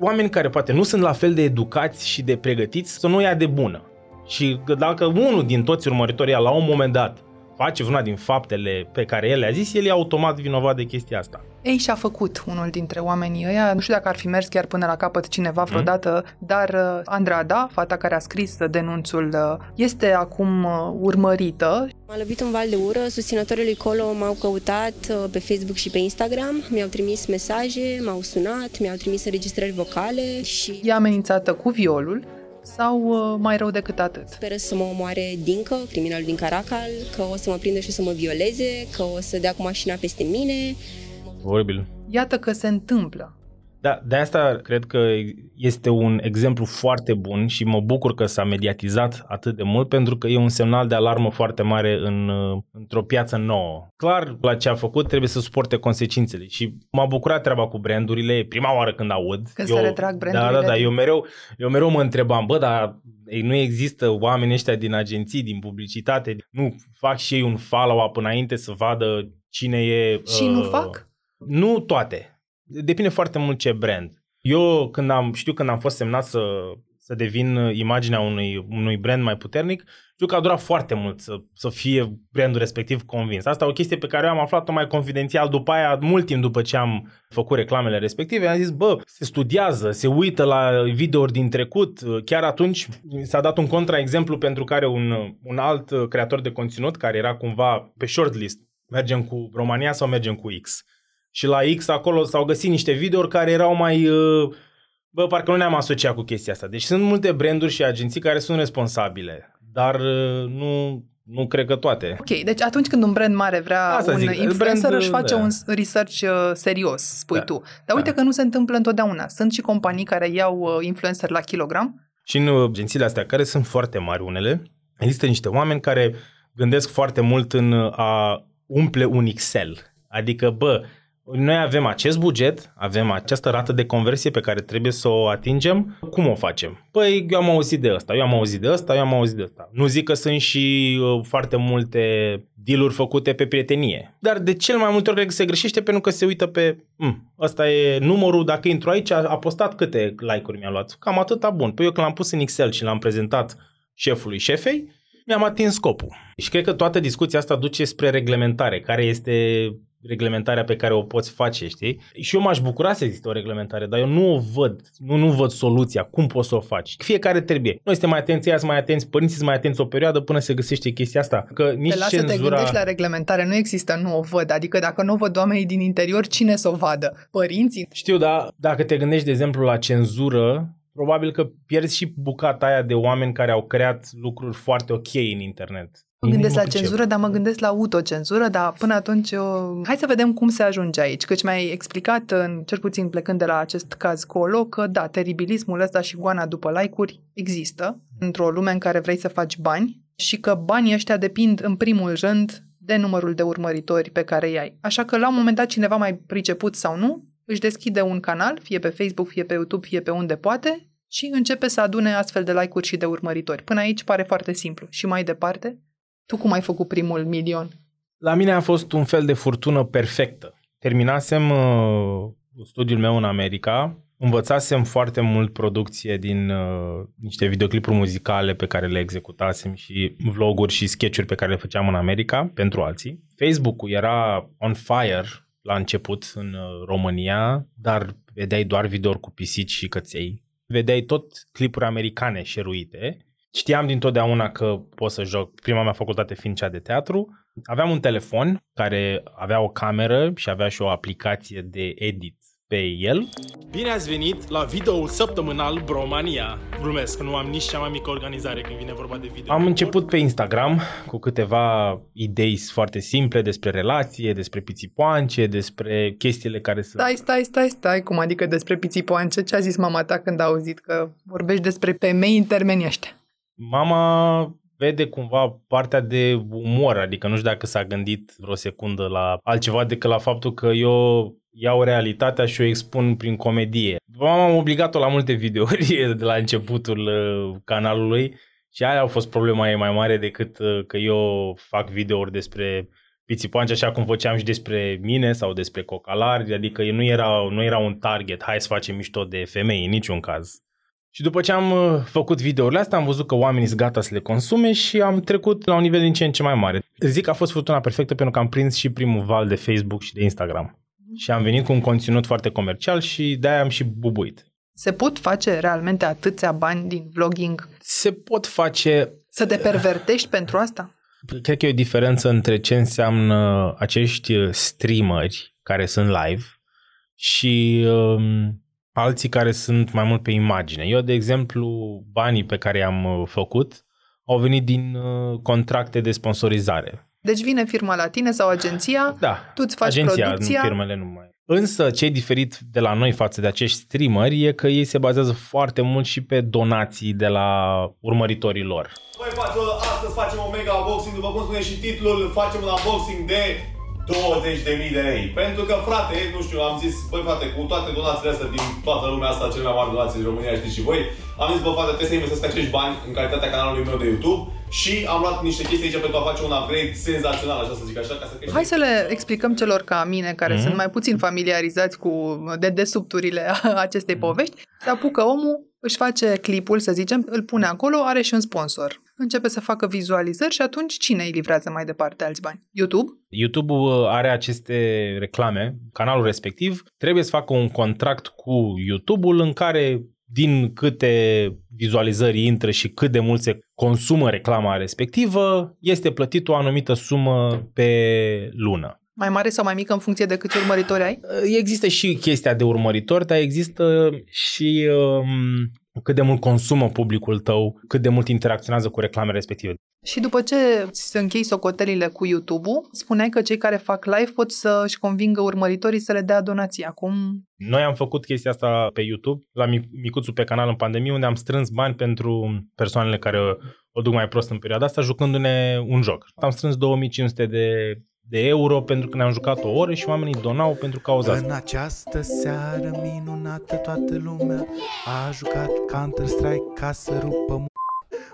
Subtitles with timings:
[0.00, 3.34] oameni care poate nu sunt la fel de educați și de pregătiți să nu ia
[3.34, 3.82] de bună.
[4.26, 7.18] Și că dacă unul din toți urmăritorii ăia, la un moment dat
[7.58, 11.18] face vreuna din faptele pe care el le-a zis, el e automat vinovat de chestia
[11.18, 11.44] asta.
[11.62, 14.86] Ei și-a făcut unul dintre oamenii ăia, nu știu dacă ar fi mers chiar până
[14.86, 20.64] la capăt cineva vreodată, dar uh, Andrada, fata care a scris denunțul, uh, este acum
[20.64, 21.88] uh, urmărită.
[22.08, 25.90] M-a lovit un val de ură, susținătorii lui Colo m-au căutat uh, pe Facebook și
[25.90, 31.70] pe Instagram, mi-au trimis mesaje, m-au sunat, mi-au trimis înregistrări vocale și E amenințată cu
[31.70, 34.28] violul sau uh, mai rău decât atât.
[34.28, 37.92] speră să mă omoare Dincă, criminalul din Caracal, că o să mă prindă și o
[37.92, 40.74] să mă violeze, că o să dea cu mașina peste mine.
[41.44, 41.86] Oribil.
[42.10, 43.37] Iată că se întâmplă.
[43.80, 44.98] Da, de asta cred că
[45.56, 50.16] este un exemplu foarte bun și mă bucur că s-a mediatizat atât de mult pentru
[50.16, 52.30] că e un semnal de alarmă foarte mare în,
[52.72, 53.86] într-o piață nouă.
[53.96, 58.32] Clar, la ce a făcut trebuie să suporte consecințele și m-a bucurat treaba cu brandurile,
[58.32, 59.48] e prima oară când aud.
[59.54, 62.46] Când eu, se retrag Da, brandurile da, da, din- eu mereu, eu mereu mă întrebam,
[62.46, 67.42] bă, dar ei, nu există oameni ăștia din agenții, din publicitate, nu fac și ei
[67.42, 70.22] un follow-up înainte să vadă cine e...
[70.36, 71.08] Și nu fac?
[71.46, 72.37] Nu toate.
[72.68, 74.12] Depinde foarte mult ce brand.
[74.40, 76.40] Eu când am, știu când am fost semnat să,
[76.98, 81.36] să devin imaginea unui, unui brand mai puternic, știu că a durat foarte mult să,
[81.54, 83.44] să fie brandul respectiv convins.
[83.44, 86.42] Asta e o chestie pe care eu am aflat-o mai confidențial după aia, mult timp
[86.42, 88.46] după ce am făcut reclamele respective.
[88.46, 92.00] Am zis, bă, se studiază, se uită la videouri din trecut.
[92.24, 92.88] Chiar atunci
[93.22, 97.92] s-a dat un contraexemplu pentru care un, un alt creator de conținut, care era cumva
[97.96, 98.58] pe shortlist,
[98.90, 100.84] mergem cu România sau mergem cu X?
[101.30, 104.52] Și la X acolo s-au găsit niște videouri care erau mai uh,
[105.10, 106.66] Bă, parcă nu ne-am asociat cu chestia asta.
[106.66, 111.76] Deci sunt multe branduri și agenții care sunt responsabile, dar uh, nu, nu cred că
[111.76, 112.16] toate.
[112.20, 115.34] Ok, deci atunci când un brand mare vrea Asta un zic, influencer, brand, își face
[115.34, 115.40] da.
[115.40, 117.44] un research uh, serios, spui Da.
[117.44, 117.62] tu.
[117.84, 118.16] Dar uite Da.
[118.16, 119.28] că nu se întâmplă întotdeauna.
[119.28, 122.10] Sunt și companii care iau uh, influencer la kilogram.
[122.24, 124.62] Și în uh, agențiile astea, care sunt foarte mari unele,
[124.98, 126.14] există niște oameni care
[126.54, 129.78] gândesc foarte mult în uh, a umple un Excel.
[130.08, 130.82] Adică, bă,
[131.32, 135.98] noi avem acest buget, avem această rată de conversie pe care trebuie să o atingem.
[136.10, 136.88] Cum o facem?
[136.90, 139.42] Păi, eu am auzit de asta, eu am auzit de asta, eu am auzit de
[139.42, 139.68] asta.
[139.72, 142.02] Nu zic că sunt și uh, foarte multe
[142.54, 144.16] dealuri făcute pe prietenie.
[144.20, 146.84] Dar de cel mai multe ori cred că se greșește pentru că se uită pe
[146.98, 150.96] "Hm, ăsta e numărul, dacă intru aici, a, a postat câte like-uri mi-a luat.
[150.98, 151.70] Cam atâta bun.
[151.70, 153.56] Păi eu când l-am pus în Excel și l-am prezentat
[153.94, 156.16] șefului șefei, mi-am atins scopul.
[156.36, 158.80] Și cred că toată discuția asta duce spre reglementare.
[158.80, 159.68] Care este
[160.02, 162.00] reglementarea pe care o poți face, știi?
[162.20, 165.30] Și eu m-aș bucura să existe o reglementare, dar eu nu o văd, nu, nu
[165.30, 166.94] văd soluția, cum poți să o faci.
[166.98, 167.80] Fiecare trebuie.
[167.84, 170.38] Noi suntem mai atenți, ea sunt mai atenți, părinții sunt mai atenți o perioadă până
[170.38, 171.46] se găsește chestia asta.
[171.54, 172.48] Că nici Te lasă să te cenzura...
[172.48, 173.46] gândești la reglementare.
[173.46, 174.50] Nu există, nu o văd.
[174.50, 177.26] Adică dacă nu o văd oamenii din interior, cine să o vadă?
[177.30, 177.88] Părinții?
[177.92, 182.82] Știu, dar dacă te gândești, de exemplu, la cenzură, probabil că pierzi și bucata aia
[182.82, 185.90] de oameni care au creat lucruri foarte ok în internet.
[186.20, 186.80] Mă gândesc Nu la pricep.
[186.80, 189.82] cenzură, dar mă gândesc la autocenzură, dar până atunci eu...
[189.86, 191.24] hai să vedem cum se ajunge aici.
[191.24, 195.80] Căci mi-ai explicat, în, cel puțin plecând de la acest caz colo, că da, teribilismul
[195.80, 200.40] ăsta și goana după like-uri există într-o lume în care vrei să faci bani și
[200.40, 204.78] că banii ăștia depind în primul rând de numărul de urmăritori pe care îi ai.
[204.80, 208.58] Așa că la un moment dat cineva mai priceput sau nu, își deschide un canal,
[208.62, 212.44] fie pe Facebook, fie pe YouTube, fie pe unde poate și începe să adune astfel
[212.44, 213.62] de like-uri și de urmăritori.
[213.62, 214.86] Până aici pare foarte simplu.
[214.90, 215.78] Și mai departe,
[216.26, 217.68] tu cum ai făcut primul milion?
[218.18, 220.54] La mine a fost un fel de furtună perfectă.
[220.78, 222.30] Terminasem uh,
[222.64, 228.86] studiul meu în America, învățasem foarte mult producție din uh, niște videoclipuri muzicale pe care
[228.86, 233.24] le executasem și vloguri și sketchuri pe care le făceam în America pentru alții.
[233.36, 235.28] Facebook-ul era on fire
[235.62, 240.42] la început în uh, România, dar vedeai doar videouri cu pisici și căței.
[240.70, 243.16] Vedeai tot clipuri americane șeruite.
[243.54, 247.28] Știam dintotdeauna că pot să joc, prima mea facultate fiind cea de teatru.
[247.64, 252.37] Aveam un telefon care avea o cameră și avea și o aplicație de edit
[252.68, 253.28] pe el.
[253.70, 256.58] Bine ați venit la videoul săptămânal Bromania.
[256.82, 259.52] Glumesc, nu am nici cea mai mică organizare când vine vorba de video.
[259.52, 266.60] Am început pe Instagram cu câteva idei foarte simple despre relație, despre pițipoance, despre chestiile
[266.60, 267.02] care sunt...
[267.02, 269.42] Stai, stai, stai, stai, cum adică despre pițipoance?
[269.42, 273.10] Ce a zis mama ta când a auzit că vorbești despre femei în termeni ăștia?
[273.54, 274.40] Mama
[274.78, 279.84] vede cumva partea de umor, adică nu știu dacă s-a gândit vreo secundă la altceva
[279.84, 283.96] decât la faptul că eu iau realitatea și o expun prin comedie.
[284.18, 285.86] Mama am obligat-o la multe videouri
[286.18, 288.34] de la începutul uh, canalului
[288.72, 292.88] și aia a fost problema ei mai mare decât uh, că eu fac videouri despre
[293.24, 297.78] pițipoanci așa cum făceam și despre mine sau despre cocalari, adică nu era, nu era
[297.78, 300.67] un target, hai să facem mișto de femei, în niciun caz.
[301.18, 304.08] Și după ce am uh, făcut videourile astea, am văzut că oamenii sunt gata să
[304.12, 306.82] le consume și am trecut la un nivel din ce în ce mai mare.
[307.00, 310.02] Zic că a fost furtuna perfectă pentru că am prins și primul val de Facebook
[310.02, 310.78] și de Instagram.
[311.16, 314.46] Și am venit cu un conținut foarte comercial și de-aia am și bubuit.
[314.72, 317.68] Se pot face realmente atâția bani din vlogging?
[317.80, 319.12] Se pot face...
[319.28, 320.94] Să te pervertești pentru asta?
[321.42, 326.44] Cred că e o diferență între ce înseamnă acești uh, streameri care sunt live
[327.14, 328.62] și um,
[328.98, 330.84] alții care sunt mai mult pe imagine.
[330.84, 331.68] Eu, de exemplu,
[332.12, 333.84] banii pe care i-am uh, făcut
[334.26, 337.10] au venit din uh, contracte de sponsorizare.
[337.20, 340.60] Deci vine firma la tine sau agenția, Da, tu îți faci agenția, producția.
[340.62, 341.26] nu firmele nu mai.
[341.44, 344.98] Însă, ce e diferit de la noi față de acești streameri e că ei se
[344.98, 347.48] bazează foarte mult și pe donații de la
[348.00, 348.92] urmăritorii lor.
[349.18, 349.58] Băi, față,
[349.94, 353.42] astăzi facem un mega unboxing, după cum spune și titlul, facem un unboxing de
[354.10, 355.22] 20.000 de lei.
[355.42, 359.06] Pentru că, frate, nu știu, am zis, băi, frate, cu toate donațiile astea din toată
[359.12, 361.00] lumea asta, cele mai mari donații din România, știți și voi,
[361.42, 364.40] am zis, bă, frate, trebuie să investesc acești bani în calitatea canalului meu de YouTube
[364.80, 367.96] și am luat niște chestii aici pentru a face un upgrade senzațional, așa să zic
[368.02, 368.54] așa, ca să crești.
[368.56, 370.62] Hai să le explicăm celor ca mine, care Mhm.
[370.64, 372.12] sunt mai puțin familiarizați cu
[372.58, 373.42] dedesubturile
[373.86, 374.24] acestei Mhm.
[374.26, 378.40] povești, să apucă omul, își face clipul, să zicem, îl pune acolo, are și un
[378.40, 379.00] sponsor.
[379.20, 382.62] Începe să facă vizualizări și atunci cine îi livrează mai departe alți bani?
[382.70, 383.12] YouTube?
[383.28, 389.52] YouTube-ul uh, are aceste reclame, canalul respectiv trebuie să facă un contract cu YouTube-ul în
[389.52, 396.48] care din câte vizualizări intră și cât de mult se consumă reclama respectivă, este plătit
[396.48, 399.00] o anumită sumă pe lună.
[399.12, 401.20] Mai mare sau mai mică în funcție de câți urmăritori ai?
[401.58, 405.26] Există și chestia de urmăritori, dar există și um,
[406.02, 409.74] cât de mult consumă publicul tău, cât de mult interacționează cu reclamele respective.
[410.04, 414.50] Și după ce se închei socotelile cu YouTube-ul, spuneai că cei care fac live pot
[414.50, 416.84] să-și convingă urmăritorii să le dea donații.
[416.84, 417.12] Acum...
[417.56, 419.66] Noi am făcut chestia asta pe YouTube, la
[420.02, 423.38] Micuțul pe canal în pandemie, unde am strâns bani pentru persoanele care
[423.92, 426.26] o duc mai prost în perioada asta, jucându-ne un joc.
[426.34, 427.94] Am strâns 2500 de
[428.30, 431.46] de euro pentru că ne-am jucat o oră și oamenii donau pentru cauza asta.
[431.46, 434.66] În această seară minunată toată lumea
[435.04, 437.72] a jucat Counter-Strike ca să rupă m-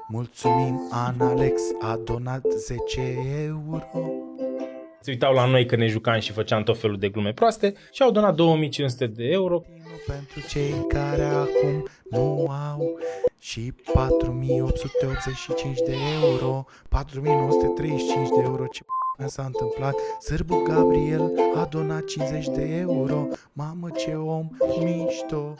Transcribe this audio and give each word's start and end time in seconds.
Mulțumim, 0.08 0.80
Ana 0.90 1.28
Alex 1.28 1.62
a 1.80 2.00
donat 2.04 2.42
10 2.56 2.80
euro. 3.44 3.84
Se 5.00 5.10
uitau 5.10 5.34
la 5.34 5.44
noi 5.46 5.66
că 5.66 5.76
ne 5.76 5.86
jucam 5.86 6.20
și 6.20 6.32
făceam 6.32 6.62
tot 6.62 6.78
felul 6.80 6.98
de 6.98 7.08
glume 7.08 7.32
proaste 7.32 7.72
și 7.92 8.02
au 8.02 8.10
donat 8.10 8.34
2500 8.34 9.06
de 9.06 9.24
euro. 9.24 9.62
Pentru 10.06 10.40
cei 10.48 10.74
care 10.88 11.22
acum 11.22 11.86
nu 12.10 12.50
au 12.70 12.98
și 13.38 13.72
4885 13.92 15.78
de 15.86 15.94
euro, 16.22 16.64
4935 16.88 18.28
de 18.28 18.42
euro, 18.42 18.66
ce 18.66 18.82
s-a 19.26 19.44
întâmplat 19.44 19.94
Sârbu 20.20 20.62
Gabriel 20.62 21.32
a 21.54 21.64
donat 21.64 22.04
50 22.04 22.46
de 22.46 22.76
euro 22.76 23.28
Mamă 23.52 23.90
ce 23.90 24.14
om 24.14 24.48
mișto 24.78 25.54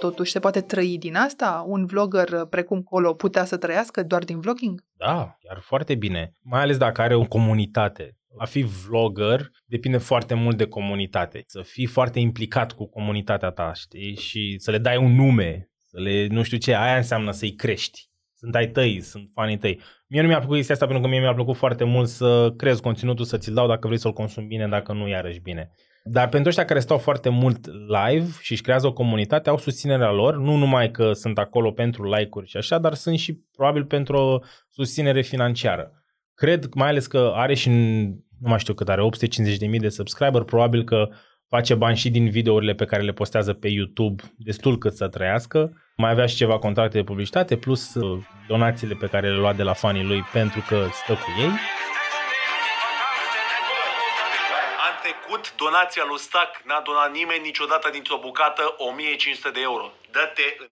Totuși 0.00 0.30
se 0.30 0.38
poate 0.38 0.60
trăi 0.60 0.98
din 0.98 1.16
asta? 1.16 1.64
Un 1.66 1.86
vlogger 1.86 2.44
precum 2.50 2.82
Colo 2.82 3.14
putea 3.14 3.44
să 3.44 3.56
trăiască 3.56 4.02
doar 4.02 4.24
din 4.24 4.40
vlogging? 4.40 4.84
Da, 4.96 5.36
chiar 5.40 5.58
foarte 5.60 5.94
bine. 5.94 6.32
Mai 6.42 6.60
ales 6.60 6.76
dacă 6.76 7.00
are 7.00 7.14
o 7.14 7.24
comunitate. 7.24 8.16
A 8.38 8.44
fi 8.44 8.62
vlogger 8.62 9.50
depinde 9.64 9.98
foarte 9.98 10.34
mult 10.34 10.56
de 10.56 10.66
comunitate. 10.66 11.42
Să 11.46 11.62
fii 11.62 11.86
foarte 11.86 12.18
implicat 12.18 12.72
cu 12.72 12.88
comunitatea 12.88 13.50
ta, 13.50 13.72
știi? 13.72 14.16
Și 14.16 14.54
să 14.58 14.70
le 14.70 14.78
dai 14.78 14.96
un 14.96 15.14
nume, 15.14 15.70
să 15.86 16.00
le, 16.00 16.26
nu 16.26 16.42
știu 16.42 16.58
ce, 16.58 16.74
aia 16.74 16.96
înseamnă 16.96 17.30
să-i 17.30 17.54
crești 17.54 18.08
sunt 18.44 18.56
ai 18.56 18.68
tăi, 18.68 19.00
sunt 19.00 19.30
fanii 19.32 19.58
tăi. 19.58 19.80
Mie 20.06 20.20
nu 20.20 20.26
mi-a 20.26 20.38
plăcut 20.38 20.56
chestia 20.56 20.74
asta 20.74 20.86
pentru 20.86 21.04
că 21.04 21.10
mie 21.10 21.20
mi-a 21.20 21.34
plăcut 21.34 21.56
foarte 21.56 21.84
mult 21.84 22.08
să 22.08 22.52
crezi 22.56 22.82
conținutul, 22.82 23.24
să 23.24 23.38
ți-l 23.38 23.54
dau 23.54 23.68
dacă 23.68 23.86
vrei 23.86 23.98
să-l 23.98 24.12
consumi 24.12 24.46
bine, 24.46 24.68
dacă 24.68 24.92
nu, 24.92 25.08
iarăși 25.08 25.40
bine. 25.40 25.70
Dar 26.04 26.28
pentru 26.28 26.48
ăștia 26.48 26.64
care 26.64 26.80
stau 26.80 26.98
foarte 26.98 27.28
mult 27.28 27.66
live 27.66 28.28
și 28.40 28.52
își 28.52 28.62
creează 28.62 28.86
o 28.86 28.92
comunitate, 28.92 29.48
au 29.48 29.58
susținerea 29.58 30.10
lor, 30.10 30.36
nu 30.36 30.56
numai 30.56 30.90
că 30.90 31.12
sunt 31.12 31.38
acolo 31.38 31.70
pentru 31.70 32.14
like-uri 32.14 32.48
și 32.48 32.56
așa, 32.56 32.78
dar 32.78 32.94
sunt 32.94 33.18
și 33.18 33.32
probabil 33.56 33.84
pentru 33.84 34.16
o 34.16 34.38
susținere 34.70 35.22
financiară. 35.22 36.04
Cred, 36.34 36.68
mai 36.74 36.88
ales 36.88 37.06
că 37.06 37.32
are 37.34 37.54
și, 37.54 37.68
nu 37.68 38.48
mai 38.48 38.58
știu 38.58 38.74
cât 38.74 38.88
are, 38.88 39.02
850.000 39.70 39.78
de 39.78 39.88
subscriber, 39.88 40.42
probabil 40.42 40.84
că 40.84 41.08
face 41.48 41.74
bani 41.74 41.96
și 41.96 42.10
din 42.10 42.30
videourile 42.30 42.74
pe 42.74 42.84
care 42.84 43.02
le 43.02 43.12
postează 43.12 43.52
pe 43.52 43.68
YouTube, 43.68 44.22
destul 44.36 44.78
cât 44.78 44.94
să 44.96 45.08
trăiască. 45.08 45.58
Mai 45.96 46.10
avea 46.10 46.26
și 46.26 46.36
ceva 46.36 46.58
contracte 46.58 46.98
de 46.98 47.04
publicitate, 47.04 47.56
plus 47.56 47.94
uh, 47.94 48.24
donațiile 48.48 48.94
pe 48.94 49.06
care 49.06 49.28
le 49.28 49.36
lua 49.36 49.52
de 49.52 49.62
la 49.62 49.72
fanii 49.72 50.04
lui 50.04 50.22
pentru 50.32 50.64
că 50.68 50.88
stă 50.92 51.12
cu 51.12 51.28
ei. 51.38 51.52
An 54.86 54.96
trecut, 55.04 55.44
donația 55.56 56.04
lui 56.08 56.18
Stac 56.18 56.50
n-a 56.68 56.82
donat 56.88 57.10
nimeni 57.12 57.42
niciodată 57.50 57.86
dintr-o 57.92 58.18
bucată 58.26 58.62
1500 58.76 59.50
de 59.50 59.60
euro. 59.70 59.86
Dă-te 60.14 60.46
în... 60.60 60.66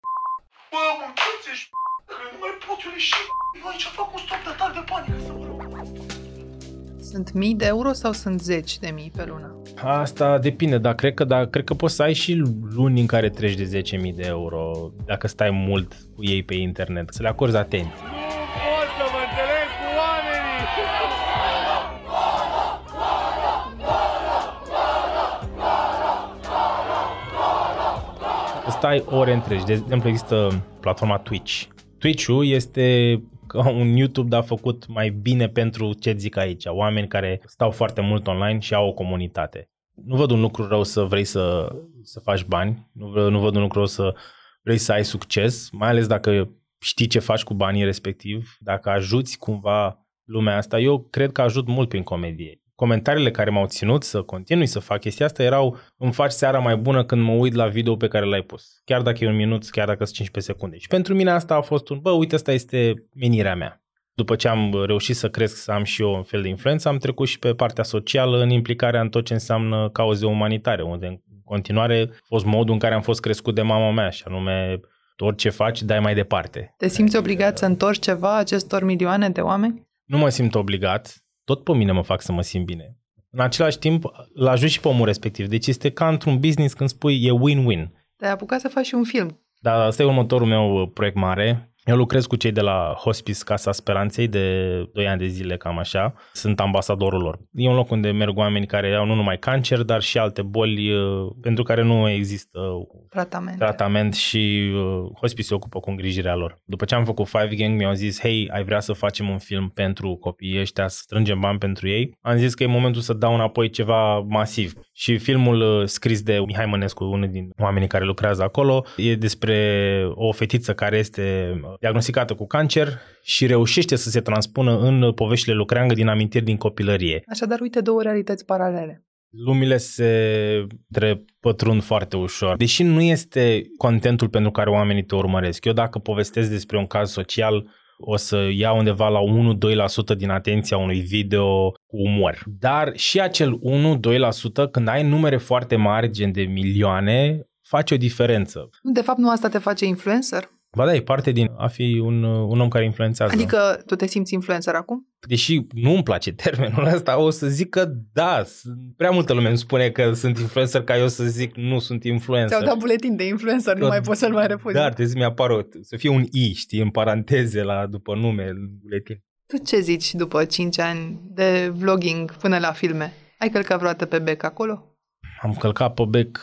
Bă, 0.72 0.82
mâncați 1.00 1.70
că 2.08 2.14
nu 2.32 2.38
mai 2.42 2.54
pot 2.66 2.78
eu 2.86 2.92
ieși. 2.92 3.14
Eu 3.58 3.66
aici 3.70 3.86
fac 3.98 4.08
un 4.16 4.20
stop 4.24 4.40
de 4.46 4.52
de 4.78 4.82
panică 4.90 5.18
să 5.26 5.32
mă 5.32 5.50
sunt 7.10 7.32
mii 7.32 7.54
de 7.54 7.66
euro 7.66 7.92
sau 7.92 8.12
sunt 8.12 8.40
zeci 8.40 8.78
de 8.78 8.90
mii 8.90 9.12
pe 9.16 9.24
lună? 9.24 9.59
Asta 9.82 10.38
depinde, 10.38 10.78
dar 10.78 10.94
cred 10.94 11.14
că, 11.14 11.24
dar 11.24 11.46
cred 11.46 11.64
că 11.64 11.74
poți 11.74 11.94
să 11.94 12.02
ai 12.02 12.12
și 12.12 12.42
luni 12.74 13.00
în 13.00 13.06
care 13.06 13.28
treci 13.28 13.54
de 13.54 13.82
10.000 14.08 14.14
de 14.14 14.24
euro 14.26 14.92
dacă 15.04 15.26
stai 15.26 15.50
mult 15.50 15.92
cu 16.14 16.24
ei 16.24 16.42
pe 16.42 16.54
internet, 16.54 17.08
să 17.12 17.22
le 17.22 17.28
acorzi 17.28 17.56
atenție. 17.56 17.94
stai 28.80 29.04
ore 29.06 29.32
întregi. 29.32 29.64
De 29.64 29.72
exemplu, 29.72 30.08
există 30.08 30.64
platforma 30.80 31.18
Twitch. 31.18 31.62
Twitch-ul 31.98 32.46
este 32.46 33.14
ca 33.14 33.29
un 33.54 33.96
YouTube 33.96 34.28
dar 34.28 34.42
făcut 34.42 34.86
mai 34.86 35.10
bine 35.10 35.48
pentru 35.48 35.92
ce 35.92 36.14
zic 36.16 36.36
aici, 36.36 36.64
oameni 36.66 37.08
care 37.08 37.40
stau 37.46 37.70
foarte 37.70 38.00
mult 38.00 38.26
online 38.26 38.58
și 38.58 38.74
au 38.74 38.88
o 38.88 38.92
comunitate. 38.92 39.70
Nu 40.04 40.16
văd 40.16 40.30
un 40.30 40.40
lucru 40.40 40.66
rău 40.66 40.82
să 40.82 41.02
vrei 41.02 41.24
să, 41.24 41.68
să 42.02 42.20
faci 42.20 42.44
bani, 42.44 42.88
nu, 42.92 43.30
nu 43.30 43.40
văd 43.40 43.54
un 43.54 43.60
lucru 43.60 43.78
rău 43.78 43.86
să 43.86 44.14
vrei 44.62 44.78
să 44.78 44.92
ai 44.92 45.04
succes, 45.04 45.70
mai 45.70 45.88
ales 45.88 46.06
dacă 46.06 46.54
știi 46.78 47.06
ce 47.06 47.18
faci 47.18 47.42
cu 47.42 47.54
banii 47.54 47.84
respectiv, 47.84 48.56
dacă 48.58 48.90
ajuți 48.90 49.38
cumva 49.38 50.06
lumea 50.24 50.56
asta. 50.56 50.78
Eu 50.78 51.06
cred 51.10 51.32
că 51.32 51.42
ajut 51.42 51.66
mult 51.66 51.88
prin 51.88 52.02
comedie 52.02 52.59
comentariile 52.80 53.30
care 53.30 53.50
m-au 53.50 53.66
ținut 53.66 54.02
să 54.02 54.22
continui 54.22 54.66
să 54.66 54.78
fac 54.78 55.00
chestia 55.00 55.26
asta 55.26 55.42
erau 55.42 55.76
îmi 55.96 56.12
faci 56.12 56.30
seara 56.30 56.58
mai 56.58 56.76
bună 56.76 57.04
când 57.04 57.22
mă 57.22 57.32
uit 57.32 57.54
la 57.54 57.66
video 57.66 57.96
pe 57.96 58.08
care 58.08 58.24
l-ai 58.24 58.42
pus. 58.42 58.80
Chiar 58.84 59.02
dacă 59.02 59.24
e 59.24 59.28
un 59.28 59.36
minut, 59.36 59.68
chiar 59.68 59.86
dacă 59.86 60.04
sunt 60.04 60.16
15 60.16 60.52
secunde. 60.52 60.78
Și 60.78 60.86
pentru 60.88 61.14
mine 61.14 61.30
asta 61.30 61.54
a 61.54 61.60
fost 61.60 61.88
un, 61.88 61.98
bă, 61.98 62.10
uite, 62.10 62.34
asta 62.34 62.52
este 62.52 62.94
menirea 63.14 63.54
mea. 63.54 63.82
După 64.14 64.36
ce 64.36 64.48
am 64.48 64.84
reușit 64.86 65.16
să 65.16 65.28
cresc, 65.28 65.56
să 65.56 65.72
am 65.72 65.84
și 65.84 66.02
eu 66.02 66.14
un 66.14 66.22
fel 66.22 66.42
de 66.42 66.48
influență, 66.48 66.88
am 66.88 66.98
trecut 66.98 67.28
și 67.28 67.38
pe 67.38 67.54
partea 67.54 67.84
socială 67.84 68.42
în 68.42 68.50
implicarea 68.50 69.00
în 69.00 69.08
tot 69.08 69.24
ce 69.24 69.32
înseamnă 69.32 69.90
cauze 69.92 70.26
umanitare, 70.26 70.82
unde 70.82 71.06
în 71.06 71.16
continuare 71.44 72.08
a 72.12 72.16
fost 72.26 72.44
modul 72.44 72.72
în 72.72 72.78
care 72.78 72.94
am 72.94 73.02
fost 73.02 73.20
crescut 73.20 73.54
de 73.54 73.62
mama 73.62 73.90
mea, 73.90 74.10
și 74.10 74.22
anume 74.26 74.80
orice 75.18 75.50
faci, 75.50 75.82
dai 75.82 76.00
mai 76.00 76.14
departe. 76.14 76.74
Te 76.76 76.88
simți 76.88 77.16
obligat 77.16 77.58
să 77.58 77.64
întorci 77.64 77.98
ceva 77.98 78.36
acestor 78.36 78.84
milioane 78.84 79.28
de 79.28 79.40
oameni? 79.40 79.88
Nu 80.04 80.18
mă 80.18 80.28
simt 80.28 80.54
obligat, 80.54 81.24
tot 81.54 81.64
pe 81.64 81.72
mine 81.72 81.92
mă 81.92 82.02
fac 82.02 82.22
să 82.22 82.32
mă 82.32 82.42
simt 82.42 82.64
bine. 82.64 82.96
În 83.30 83.40
același 83.40 83.78
timp, 83.78 84.04
îl 84.34 84.46
ajut 84.46 84.68
și 84.68 84.80
pe 84.80 84.88
omul 84.88 85.06
respectiv. 85.06 85.46
Deci 85.46 85.66
este 85.66 85.90
ca 85.90 86.08
într-un 86.08 86.38
business 86.40 86.74
când 86.74 86.88
spui 86.88 87.24
e 87.24 87.30
win-win. 87.30 87.90
Te-ai 88.16 88.30
apucat 88.30 88.60
să 88.60 88.68
faci 88.68 88.86
și 88.86 88.94
un 88.94 89.04
film. 89.04 89.40
Da, 89.58 89.84
asta 89.84 90.02
e 90.02 90.06
următorul 90.06 90.46
meu 90.46 90.86
proiect 90.86 91.16
mare. 91.16 91.69
Eu 91.84 91.96
lucrez 91.96 92.26
cu 92.26 92.36
cei 92.36 92.52
de 92.52 92.60
la 92.60 92.94
Hospice 92.96 93.40
Casa 93.44 93.72
Speranței 93.72 94.28
de 94.28 94.74
2 94.92 95.08
ani 95.08 95.18
de 95.18 95.26
zile, 95.26 95.56
cam 95.56 95.78
așa. 95.78 96.14
Sunt 96.32 96.60
ambasadorul 96.60 97.22
lor. 97.22 97.38
E 97.52 97.68
un 97.68 97.74
loc 97.74 97.90
unde 97.90 98.10
merg 98.10 98.36
oameni 98.36 98.66
care 98.66 98.94
au 98.94 99.06
nu 99.06 99.14
numai 99.14 99.38
cancer, 99.38 99.82
dar 99.82 100.00
și 100.00 100.18
alte 100.18 100.42
boli 100.42 100.92
uh, 100.92 101.30
pentru 101.40 101.62
care 101.62 101.82
nu 101.82 102.08
există 102.08 102.60
tratament, 103.08 103.58
tratament 103.58 104.14
și 104.14 104.70
uh, 104.74 105.10
Hospice 105.20 105.46
se 105.46 105.54
ocupă 105.54 105.80
cu 105.80 105.90
îngrijirea 105.90 106.34
lor. 106.34 106.60
După 106.64 106.84
ce 106.84 106.94
am 106.94 107.04
făcut 107.04 107.26
Five 107.26 107.54
Gang, 107.54 107.76
mi-au 107.76 107.92
zis, 107.92 108.20
hei, 108.20 108.48
ai 108.52 108.64
vrea 108.64 108.80
să 108.80 108.92
facem 108.92 109.28
un 109.28 109.38
film 109.38 109.70
pentru 109.74 110.14
copiii 110.14 110.60
ăștia, 110.60 110.88
să 110.88 110.98
strângem 111.02 111.40
bani 111.40 111.58
pentru 111.58 111.88
ei. 111.88 112.18
Am 112.20 112.36
zis 112.36 112.54
că 112.54 112.62
e 112.62 112.66
momentul 112.66 113.00
să 113.00 113.12
dau 113.12 113.34
înapoi 113.34 113.70
ceva 113.70 114.18
masiv. 114.18 114.72
Și 114.92 115.18
filmul 115.18 115.60
uh, 115.60 115.86
scris 115.86 116.22
de 116.22 116.38
Mihai 116.46 116.66
Mănescu, 116.66 117.04
unul 117.04 117.28
din 117.28 117.50
oamenii 117.58 117.88
care 117.88 118.04
lucrează 118.04 118.42
acolo, 118.42 118.84
e 118.96 119.14
despre 119.14 119.56
o 120.14 120.32
fetiță 120.32 120.74
care 120.74 120.96
este 120.96 121.54
diagnosticată 121.80 122.34
cu 122.34 122.46
cancer 122.46 122.88
și 123.22 123.46
reușește 123.46 123.96
să 123.96 124.10
se 124.10 124.20
transpună 124.20 124.78
în 124.78 125.12
poveștile 125.12 125.54
lucreangă 125.54 125.94
din 125.94 126.08
amintiri 126.08 126.44
din 126.44 126.56
copilărie. 126.56 127.22
Așadar, 127.30 127.60
uite 127.60 127.80
două 127.80 128.02
realități 128.02 128.44
paralele. 128.44 129.04
Lumile 129.44 129.76
se 129.76 130.66
trepătrund 130.90 131.82
foarte 131.82 132.16
ușor. 132.16 132.56
Deși 132.56 132.82
nu 132.82 133.00
este 133.00 133.62
contentul 133.76 134.28
pentru 134.28 134.50
care 134.50 134.70
oamenii 134.70 135.04
te 135.04 135.14
urmăresc. 135.14 135.64
Eu 135.64 135.72
dacă 135.72 135.98
povestesc 135.98 136.50
despre 136.50 136.78
un 136.78 136.86
caz 136.86 137.10
social, 137.10 137.68
o 137.98 138.16
să 138.16 138.48
iau 138.52 138.78
undeva 138.78 139.08
la 139.08 139.20
1-2% 140.14 140.16
din 140.16 140.30
atenția 140.30 140.76
unui 140.76 141.00
video 141.00 141.70
cu 141.70 141.96
umor. 141.96 142.42
Dar 142.58 142.96
și 142.96 143.20
acel 143.20 143.58
1-2% 144.66 144.70
când 144.70 144.88
ai 144.88 145.08
numere 145.08 145.36
foarte 145.36 145.76
mari, 145.76 146.10
gen 146.10 146.32
de 146.32 146.42
milioane, 146.42 147.40
face 147.62 147.94
o 147.94 147.96
diferență. 147.96 148.68
De 148.82 149.00
fapt, 149.00 149.18
nu 149.18 149.30
asta 149.30 149.48
te 149.48 149.58
face 149.58 149.84
influencer? 149.84 150.50
Ba 150.76 150.84
da, 150.84 150.94
e 150.94 151.02
parte 151.02 151.30
din 151.30 151.50
a 151.56 151.66
fi 151.66 152.00
un, 152.04 152.22
un 152.22 152.60
om 152.60 152.68
care 152.68 152.84
influențează. 152.84 153.32
Adică 153.32 153.82
tu 153.86 153.94
te 153.94 154.06
simți 154.06 154.34
influencer 154.34 154.74
acum? 154.74 155.08
Deși 155.28 155.66
nu 155.74 155.90
îmi 155.92 156.02
place 156.02 156.32
termenul 156.32 156.86
ăsta, 156.94 157.18
o 157.18 157.30
să 157.30 157.46
zic 157.46 157.68
că 157.68 157.92
da, 158.12 158.44
prea 158.96 159.10
multă 159.10 159.32
lume 159.32 159.48
îmi 159.48 159.58
spune 159.58 159.90
că 159.90 160.12
sunt 160.12 160.38
influencer 160.38 160.82
ca 160.82 160.98
eu 160.98 161.08
să 161.08 161.24
zic 161.24 161.56
nu 161.56 161.78
sunt 161.78 162.04
influencer. 162.04 162.58
Ți-au 162.58 162.68
dat 162.68 162.78
buletin 162.78 163.16
de 163.16 163.26
influencer, 163.26 163.72
că, 163.72 163.80
nu 163.80 163.86
mai 163.86 164.00
poți 164.00 164.18
să-l 164.18 164.32
mai 164.32 164.46
refuzi. 164.46 164.74
Da, 164.74 164.84
trebuie 164.84 165.06
să 165.06 165.16
mi-apară, 165.16 165.66
să 165.80 165.96
fie 165.96 166.10
un 166.10 166.24
I, 166.30 166.52
știi, 166.52 166.80
în 166.80 166.90
paranteze 166.90 167.62
la 167.62 167.86
după 167.86 168.14
nume, 168.14 168.52
buletin. 168.82 169.22
Tu 169.46 169.56
ce 169.56 169.80
zici 169.80 170.14
după 170.14 170.44
5 170.44 170.78
ani 170.78 171.20
de 171.30 171.72
vlogging 171.74 172.36
până 172.36 172.58
la 172.58 172.72
filme? 172.72 173.12
Ai 173.38 173.48
călcat 173.48 173.78
vreodată 173.78 174.06
pe 174.06 174.18
bec 174.18 174.42
acolo? 174.42 174.96
Am 175.42 175.54
călcat 175.54 175.94
pe 175.94 176.04
bec... 176.08 176.42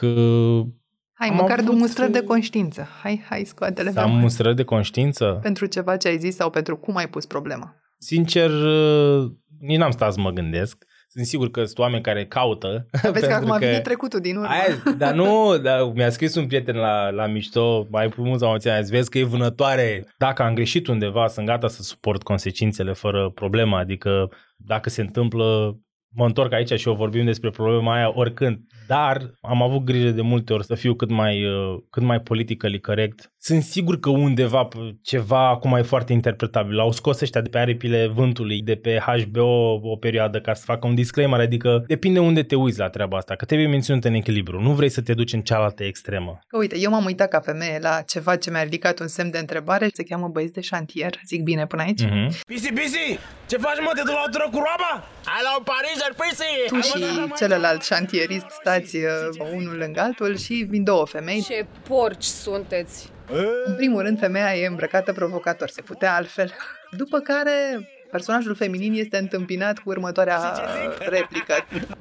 Uh, 1.19 1.25
Hai, 1.25 1.29
am 1.29 1.35
măcar 1.35 1.59
avut, 1.59 1.71
du 1.71 1.77
mustrări 1.77 2.11
de 2.11 2.19
uh, 2.19 2.25
conștiință. 2.25 2.87
Hai, 3.03 3.25
hai, 3.29 3.43
scoate-le 3.43 3.89
pe 3.89 3.93
Să 3.95 3.99
am 3.99 4.09
mână. 4.09 4.21
mustrări 4.21 4.55
de 4.55 4.63
conștiință? 4.63 5.39
Pentru 5.41 5.65
ceva 5.65 5.97
ce 5.97 6.07
ai 6.07 6.17
zis 6.17 6.35
sau 6.35 6.49
pentru 6.49 6.77
cum 6.77 6.95
ai 6.95 7.07
pus 7.07 7.25
problema. 7.25 7.75
Sincer, 7.97 8.49
uh, 8.49 9.31
nici 9.59 9.77
n-am 9.77 9.91
stat 9.91 10.13
să 10.13 10.19
mă 10.19 10.31
gândesc. 10.31 10.85
Sunt 11.09 11.25
sigur 11.25 11.51
că 11.51 11.63
sunt 11.63 11.77
oameni 11.77 12.03
care 12.03 12.25
caută. 12.25 12.85
Vezi 12.91 13.03
că 13.03 13.11
pentru 13.19 13.33
acum 13.35 13.57
vine 13.57 13.79
trecutul 13.79 14.19
din 14.19 14.35
urmă. 14.35 14.47
Aia, 14.49 14.95
dar 14.97 15.13
nu, 15.13 15.51
dar 15.67 15.91
mi-a 15.93 16.09
scris 16.09 16.35
un 16.35 16.47
prieten 16.47 16.75
la, 16.75 17.09
la 17.09 17.25
mișto, 17.25 17.87
mai 17.89 18.09
frumos 18.09 18.41
am 18.41 18.49
auzit, 18.49 18.71
azi, 18.71 18.91
vezi 18.91 19.09
că 19.09 19.17
e 19.17 19.23
vânătoare. 19.23 20.13
Dacă 20.17 20.43
am 20.43 20.53
greșit 20.53 20.87
undeva, 20.87 21.27
sunt 21.27 21.45
gata 21.45 21.67
să 21.67 21.81
suport 21.81 22.23
consecințele 22.23 22.93
fără 22.93 23.29
problemă, 23.29 23.77
adică 23.77 24.29
dacă 24.57 24.89
se 24.89 25.01
întâmplă, 25.01 25.77
mă 26.15 26.25
întorc 26.25 26.53
aici 26.53 26.79
și 26.79 26.87
o 26.87 26.93
vorbim 26.93 27.25
despre 27.25 27.49
problema 27.49 27.95
aia 27.95 28.11
oricând. 28.15 28.59
Dar 28.87 29.31
am 29.41 29.61
avut 29.61 29.83
grijă 29.83 30.09
de 30.09 30.21
multe 30.21 30.53
ori 30.53 30.65
să 30.65 30.75
fiu 30.75 30.93
cât 30.93 31.09
mai, 31.09 31.45
uh, 31.45 31.77
cât 31.89 32.03
mai 32.03 32.19
politically 32.19 32.79
corect. 32.79 33.31
Sunt 33.39 33.63
sigur 33.63 33.99
că 33.99 34.09
undeva 34.09 34.67
p- 34.67 35.01
ceva 35.01 35.49
acum 35.49 35.73
e 35.75 35.81
foarte 35.81 36.13
interpretabil. 36.13 36.79
Au 36.79 36.91
scos 36.91 37.21
ăștia 37.21 37.41
de 37.41 37.49
pe 37.49 37.57
aripile 37.57 38.07
vântului, 38.07 38.61
de 38.61 38.75
pe 38.75 38.99
HBO 39.05 39.79
o 39.81 39.95
perioadă 39.95 40.39
ca 40.39 40.53
să 40.53 40.61
facă 40.65 40.87
un 40.87 40.95
disclaimer, 40.95 41.39
adică 41.39 41.83
depinde 41.87 42.19
unde 42.19 42.43
te 42.43 42.55
uiți 42.55 42.79
la 42.79 42.89
treaba 42.89 43.17
asta, 43.17 43.35
că 43.35 43.45
trebuie 43.45 43.67
menținut 43.67 44.03
în 44.03 44.13
echilibru. 44.13 44.61
Nu 44.61 44.71
vrei 44.71 44.89
să 44.89 45.01
te 45.01 45.13
duci 45.13 45.33
în 45.33 45.41
cealaltă 45.41 45.83
extremă. 45.83 46.39
Că 46.47 46.57
uite, 46.57 46.77
eu 46.79 46.91
m-am 46.91 47.05
uitat 47.05 47.29
ca 47.29 47.39
femeie 47.39 47.79
la 47.81 48.01
ceva 48.07 48.35
ce 48.35 48.51
mi-a 48.51 48.63
ridicat 48.63 48.99
un 48.99 49.07
semn 49.07 49.31
de 49.31 49.37
întrebare. 49.37 49.89
Se 49.93 50.03
cheamă 50.03 50.27
băieți 50.27 50.53
de 50.53 50.61
șantier. 50.61 51.13
Zic 51.27 51.43
bine 51.43 51.65
până 51.65 51.81
aici? 51.81 52.01
Mhm. 52.03 52.33
Pisi, 52.47 52.73
pisi! 52.73 53.19
Ce 53.49 53.57
faci, 53.57 53.79
mă? 53.83 53.91
Te 53.95 54.01
duci 54.05 54.13
la 54.13 54.23
o 54.27 54.29
tură 54.31 54.43
cu 54.51 54.59
roaba? 54.67 54.91
Hai 55.25 55.41
la 55.47 55.51
un 55.57 55.63
parizer, 55.71 56.11
pisi! 56.21 56.51
Tu 56.67 56.79
și 56.89 57.05
celălalt 57.37 57.83
șantierist 57.83 58.45
stați 58.49 58.76
uh, 58.85 59.51
unul 59.53 59.77
lângă 59.77 59.99
altul 59.99 60.37
și 60.37 60.65
vin 60.69 60.83
două 60.83 61.05
femei. 61.05 61.41
Ce 61.41 61.65
porci 61.87 62.23
sunteți! 62.23 63.11
În 63.65 63.75
primul 63.75 64.01
rând, 64.01 64.19
femeia 64.19 64.55
e 64.55 64.65
îmbrăcată 64.65 65.13
provocator, 65.13 65.69
se 65.69 65.81
putea 65.81 66.15
altfel. 66.15 66.53
După 66.91 67.19
care, 67.19 67.51
personajul 68.11 68.55
feminin 68.55 68.93
este 68.93 69.17
întâmpinat 69.17 69.79
cu 69.79 69.89
următoarea 69.89 70.39
replică. 70.99 71.53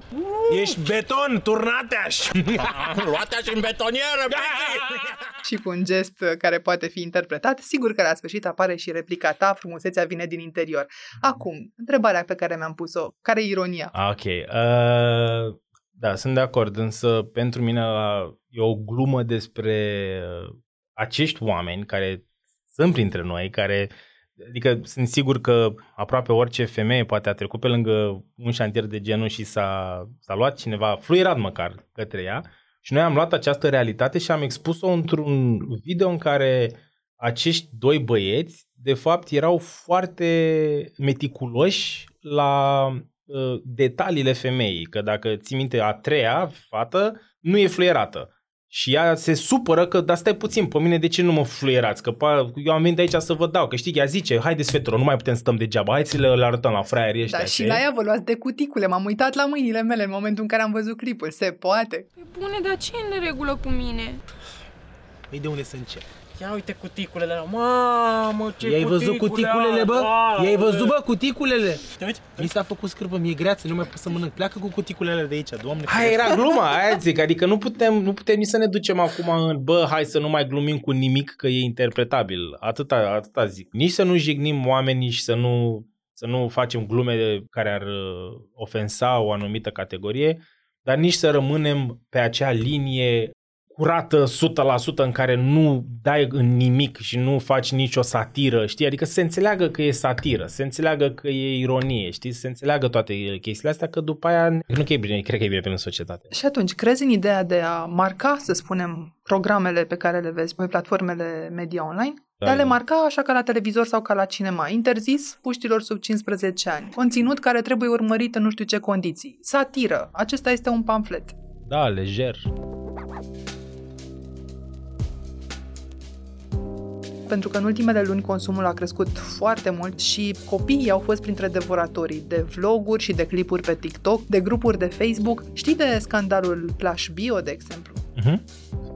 Ești 0.61 0.81
beton, 0.81 1.41
turnateaș! 1.45 2.31
Luateaș 3.05 3.47
în 3.55 3.61
betonieră, 3.61 4.25
pisi! 4.29 5.17
și 5.47 5.57
cu 5.57 5.69
un 5.69 5.85
gest 5.85 6.21
uh, 6.21 6.31
care 6.39 6.59
poate 6.59 6.87
fi 6.87 7.01
interpretat. 7.01 7.59
Sigur 7.59 7.93
că 7.93 8.03
la 8.03 8.15
sfârșit 8.15 8.47
apare 8.47 8.77
și 8.77 8.91
replica 8.91 9.33
ta, 9.33 9.55
frumusețea 9.55 10.05
vine 10.05 10.27
din 10.27 10.41
interior. 10.41 10.87
Acum, 11.21 11.73
întrebarea 11.77 12.25
pe 12.25 12.35
care 12.35 12.57
mi-am 12.57 12.75
pus-o, 12.75 13.09
care 13.23 13.43
e 13.43 13.47
ironia? 13.47 13.91
Ah, 13.93 14.11
Ok. 14.11 14.25
Uh, 14.25 15.57
da, 15.99 16.15
sunt 16.15 16.35
de 16.35 16.41
acord, 16.41 16.77
însă 16.77 17.23
pentru 17.33 17.63
mine 17.63 17.81
la, 17.81 18.35
e 18.49 18.61
o 18.61 18.75
glumă 18.75 19.23
despre 19.23 20.09
uh, 20.23 20.57
acești 20.93 21.43
oameni 21.43 21.87
care 21.87 22.25
sunt 22.73 22.93
printre 22.93 23.23
noi, 23.23 23.51
care 23.51 23.89
Adică 24.49 24.81
sunt 24.83 25.09
sigur 25.09 25.41
că 25.41 25.75
aproape 25.95 26.33
orice 26.33 26.65
femeie 26.65 27.05
poate 27.05 27.29
a 27.29 27.35
trecut 27.35 27.61
pe 27.61 27.67
lângă 27.67 28.25
un 28.37 28.51
șantier 28.51 28.85
de 28.85 29.01
genul 29.01 29.29
și 29.29 29.45
s-a, 29.45 30.03
s-a 30.21 30.35
luat 30.35 30.57
cineva, 30.57 30.97
fluierat 30.97 31.39
măcar, 31.39 31.89
către 31.93 32.23
ea. 32.23 32.43
Și 32.81 32.93
noi 32.93 33.03
am 33.03 33.15
luat 33.15 33.33
această 33.33 33.69
realitate 33.69 34.19
și 34.19 34.31
am 34.31 34.43
expus-o 34.43 34.89
într-un 34.89 35.59
video 35.83 36.09
în 36.09 36.19
care 36.19 36.71
acești 37.17 37.69
doi 37.73 37.99
băieți, 37.99 38.69
de 38.73 38.95
fapt, 38.95 39.31
erau 39.31 39.59
foarte 39.59 40.93
meticuloși 40.99 42.09
la 42.21 42.89
uh, 43.27 43.61
detaliile 43.65 44.33
femeii. 44.33 44.85
Că 44.85 45.03
dacă 45.03 45.37
ții 45.37 45.57
minte, 45.57 45.81
a 45.81 45.93
treia 45.93 46.51
fată 46.69 47.21
nu 47.41 47.59
e 47.59 47.67
fluierată. 47.67 48.31
Și 48.69 48.95
ea 48.95 49.15
se 49.15 49.35
supără 49.35 49.87
că, 49.87 50.01
dar 50.01 50.17
stai 50.17 50.35
puțin, 50.35 50.67
pe 50.67 50.79
mine 50.79 50.99
de 50.99 51.09
ce 51.09 51.23
nu 51.23 51.33
mă 51.33 51.45
fluierați? 51.45 52.03
Că 52.03 52.13
pa, 52.13 52.53
eu 52.55 52.73
am 52.73 52.83
venit 52.83 52.99
aici 52.99 53.15
să 53.15 53.33
vă 53.33 53.47
dau, 53.47 53.69
că 53.69 53.77
știi, 53.77 53.93
ea 53.93 54.05
zice, 54.05 54.41
haideți 54.41 54.71
fetelor, 54.71 54.99
nu 54.99 55.05
mai 55.05 55.17
putem 55.17 55.35
să 55.35 55.41
stăm 55.41 55.57
degeaba, 55.57 55.93
hai 55.93 56.07
să 56.07 56.17
le, 56.17 56.35
le 56.35 56.45
arătăm 56.45 56.73
la 56.73 56.83
fraierii 56.83 57.23
ăștia. 57.23 57.39
Da, 57.39 57.45
și 57.45 57.53
știi? 57.53 57.67
la 57.67 57.81
ea 57.81 57.93
vă 57.95 58.03
luați 58.03 58.25
de 58.25 58.35
cuticule. 58.35 58.87
M-am 58.87 59.05
uitat 59.05 59.35
la 59.35 59.47
mâinile 59.47 59.83
mele 59.83 60.03
în 60.03 60.11
momentul 60.11 60.43
în 60.43 60.49
care 60.49 60.63
am 60.63 60.73
văzut 60.73 60.97
clipul. 60.97 61.31
Se 61.31 61.51
poate. 61.53 62.07
Bune, 62.39 62.59
dar 62.63 62.77
ce 62.77 62.91
e 62.95 63.15
în 63.15 63.25
regulă 63.25 63.59
cu 63.63 63.69
mine? 63.69 64.15
Păi 65.31 65.41
de 65.41 65.49
unde 65.49 65.63
să 65.63 65.77
încep? 65.77 66.03
Ia 66.41 66.53
uite 66.53 66.73
cuticulele 66.73 67.33
alea, 67.33 67.43
mamă, 67.43 68.55
ce 68.57 68.71
I-ai 68.71 68.85
văzut 68.85 69.19
cuticule 69.19 69.29
cuticulele, 69.29 69.85
bă? 69.85 69.95
au, 69.95 70.45
I-ai 70.45 70.57
bă. 70.57 70.65
văzut, 70.65 70.87
bă, 70.87 71.03
cuticulele? 71.05 71.77
Te 71.99 72.05
uiți? 72.05 72.21
Mi 72.39 72.49
s-a 72.49 72.63
făcut 72.63 72.89
scârbă, 72.89 73.17
mi-e 73.17 73.35
greață, 73.35 73.69
nu 73.69 73.75
mai 73.75 73.85
pot 73.85 73.97
să 73.97 74.09
mănânc. 74.09 74.33
Pleacă 74.33 74.59
cu 74.59 74.69
cuticulele 74.69 75.23
de 75.27 75.35
aici, 75.35 75.49
doamne. 75.63 75.85
Hai, 75.87 76.13
era 76.13 76.35
gluma, 76.35 76.77
aia 76.77 76.97
zic, 76.97 77.19
adică 77.19 77.47
nu 77.47 77.59
putem, 77.59 78.03
nu 78.03 78.13
putem 78.13 78.39
nici 78.39 78.47
să 78.47 78.57
ne 78.57 78.67
ducem 78.67 78.99
acum 78.99 79.29
în, 79.29 79.65
bă, 79.65 79.87
hai 79.91 80.05
să 80.05 80.19
nu 80.19 80.29
mai 80.29 80.47
glumim 80.47 80.79
cu 80.79 80.91
nimic 80.91 81.35
că 81.37 81.47
e 81.47 81.61
interpretabil. 81.61 82.57
Atâta, 82.61 82.97
atâta 82.97 83.47
zic. 83.47 83.73
Nici 83.73 83.91
să 83.91 84.03
nu 84.03 84.17
jignim 84.17 84.67
oamenii 84.67 85.11
și 85.11 85.23
să 85.23 85.35
nu, 85.35 85.85
să 86.13 86.27
nu 86.27 86.49
facem 86.49 86.87
glume 86.87 87.43
care 87.51 87.71
ar 87.71 87.83
uh, 87.83 88.41
ofensa 88.55 89.21
o 89.21 89.33
anumită 89.33 89.71
categorie, 89.71 90.39
dar 90.83 90.97
nici 90.97 91.15
să 91.15 91.31
rămânem 91.31 92.01
pe 92.09 92.19
acea 92.19 92.51
linie 92.51 93.31
curată 93.77 94.25
100% 94.25 94.95
în 94.97 95.13
care 95.13 95.35
nu 95.35 95.85
dai 96.03 96.27
în 96.31 96.57
nimic 96.57 96.97
și 96.97 97.19
nu 97.19 97.39
faci 97.39 97.73
nicio 97.73 98.03
satiră, 98.03 98.67
știi? 98.67 98.87
Adică 98.87 99.05
să 99.05 99.13
se 99.13 99.21
înțeleagă 99.21 99.69
că 99.69 99.83
e 99.83 99.91
satiră, 99.91 100.47
să 100.47 100.55
se 100.55 100.63
înțeleagă 100.63 101.11
că 101.11 101.29
e 101.29 101.59
ironie, 101.59 102.11
știi? 102.11 102.33
Să 102.33 102.41
se 102.41 102.47
înțeleagă 102.47 102.89
toate 102.89 103.15
chestiile 103.41 103.71
astea, 103.71 103.89
că 103.89 104.01
după 104.01 104.29
aia 104.29 104.49
nu 104.49 104.85
că 104.85 104.93
e 104.93 104.97
bine, 104.97 105.21
cred 105.21 105.39
că 105.39 105.45
e 105.45 105.49
bine 105.49 105.61
pentru 105.61 105.81
societate. 105.81 106.29
Și 106.31 106.47
atunci, 106.47 106.75
crezi 106.75 107.03
în 107.03 107.11
ideea 107.11 107.45
de 107.45 107.61
a 107.61 107.85
marca, 107.85 108.37
să 108.39 108.53
spunem, 108.53 109.17
programele 109.23 109.85
pe 109.85 109.97
care 109.97 110.21
le 110.21 110.31
vezi 110.31 110.55
pe 110.55 110.67
platformele 110.67 111.51
media 111.55 111.87
online? 111.87 112.15
Da, 112.39 112.47
de 112.47 112.53
a 112.53 112.55
le 112.55 112.63
da. 112.63 112.69
marca 112.69 112.95
așa 113.07 113.23
ca 113.23 113.33
la 113.33 113.43
televizor 113.43 113.87
sau 113.87 114.03
ca 114.03 114.15
la 114.15 114.25
cinema. 114.25 114.69
Interzis 114.69 115.39
puștilor 115.43 115.83
sub 115.83 115.99
15 115.99 116.71
ani. 116.71 116.89
Conținut 116.95 117.39
care 117.39 117.61
trebuie 117.61 117.89
urmărit 117.89 118.35
în 118.35 118.43
nu 118.43 118.51
știu 118.51 118.65
ce 118.65 118.79
condiții. 118.79 119.39
Satiră. 119.41 120.09
Acesta 120.13 120.51
este 120.51 120.69
un 120.69 120.83
pamflet. 120.83 121.25
Da, 121.69 121.89
lejer. 121.89 122.37
Pentru 127.29 127.49
că 127.49 127.59
în 127.59 127.65
ultimele 127.65 128.03
luni 128.03 128.21
consumul 128.21 128.67
a 128.67 128.73
crescut 128.73 129.19
foarte 129.19 129.71
mult 129.71 130.01
și 130.01 130.35
copiii 130.45 130.91
au 130.91 130.99
fost 130.99 131.21
printre 131.23 131.49
devoratorii 131.49 132.23
de 132.29 132.45
vloguri 132.55 133.03
și 133.03 133.13
de 133.13 133.27
clipuri 133.27 133.63
pe 133.63 133.75
TikTok, 133.75 134.27
de 134.27 134.41
grupuri 134.41 134.79
de 134.79 134.87
Facebook. 134.87 135.45
Știi 135.53 135.77
de 135.77 135.99
scandalul 136.01 136.71
Plash 136.77 137.07
Bio, 137.15 137.41
de 137.41 137.51
exemplu? 137.51 137.93
Uh-huh. 138.17 138.41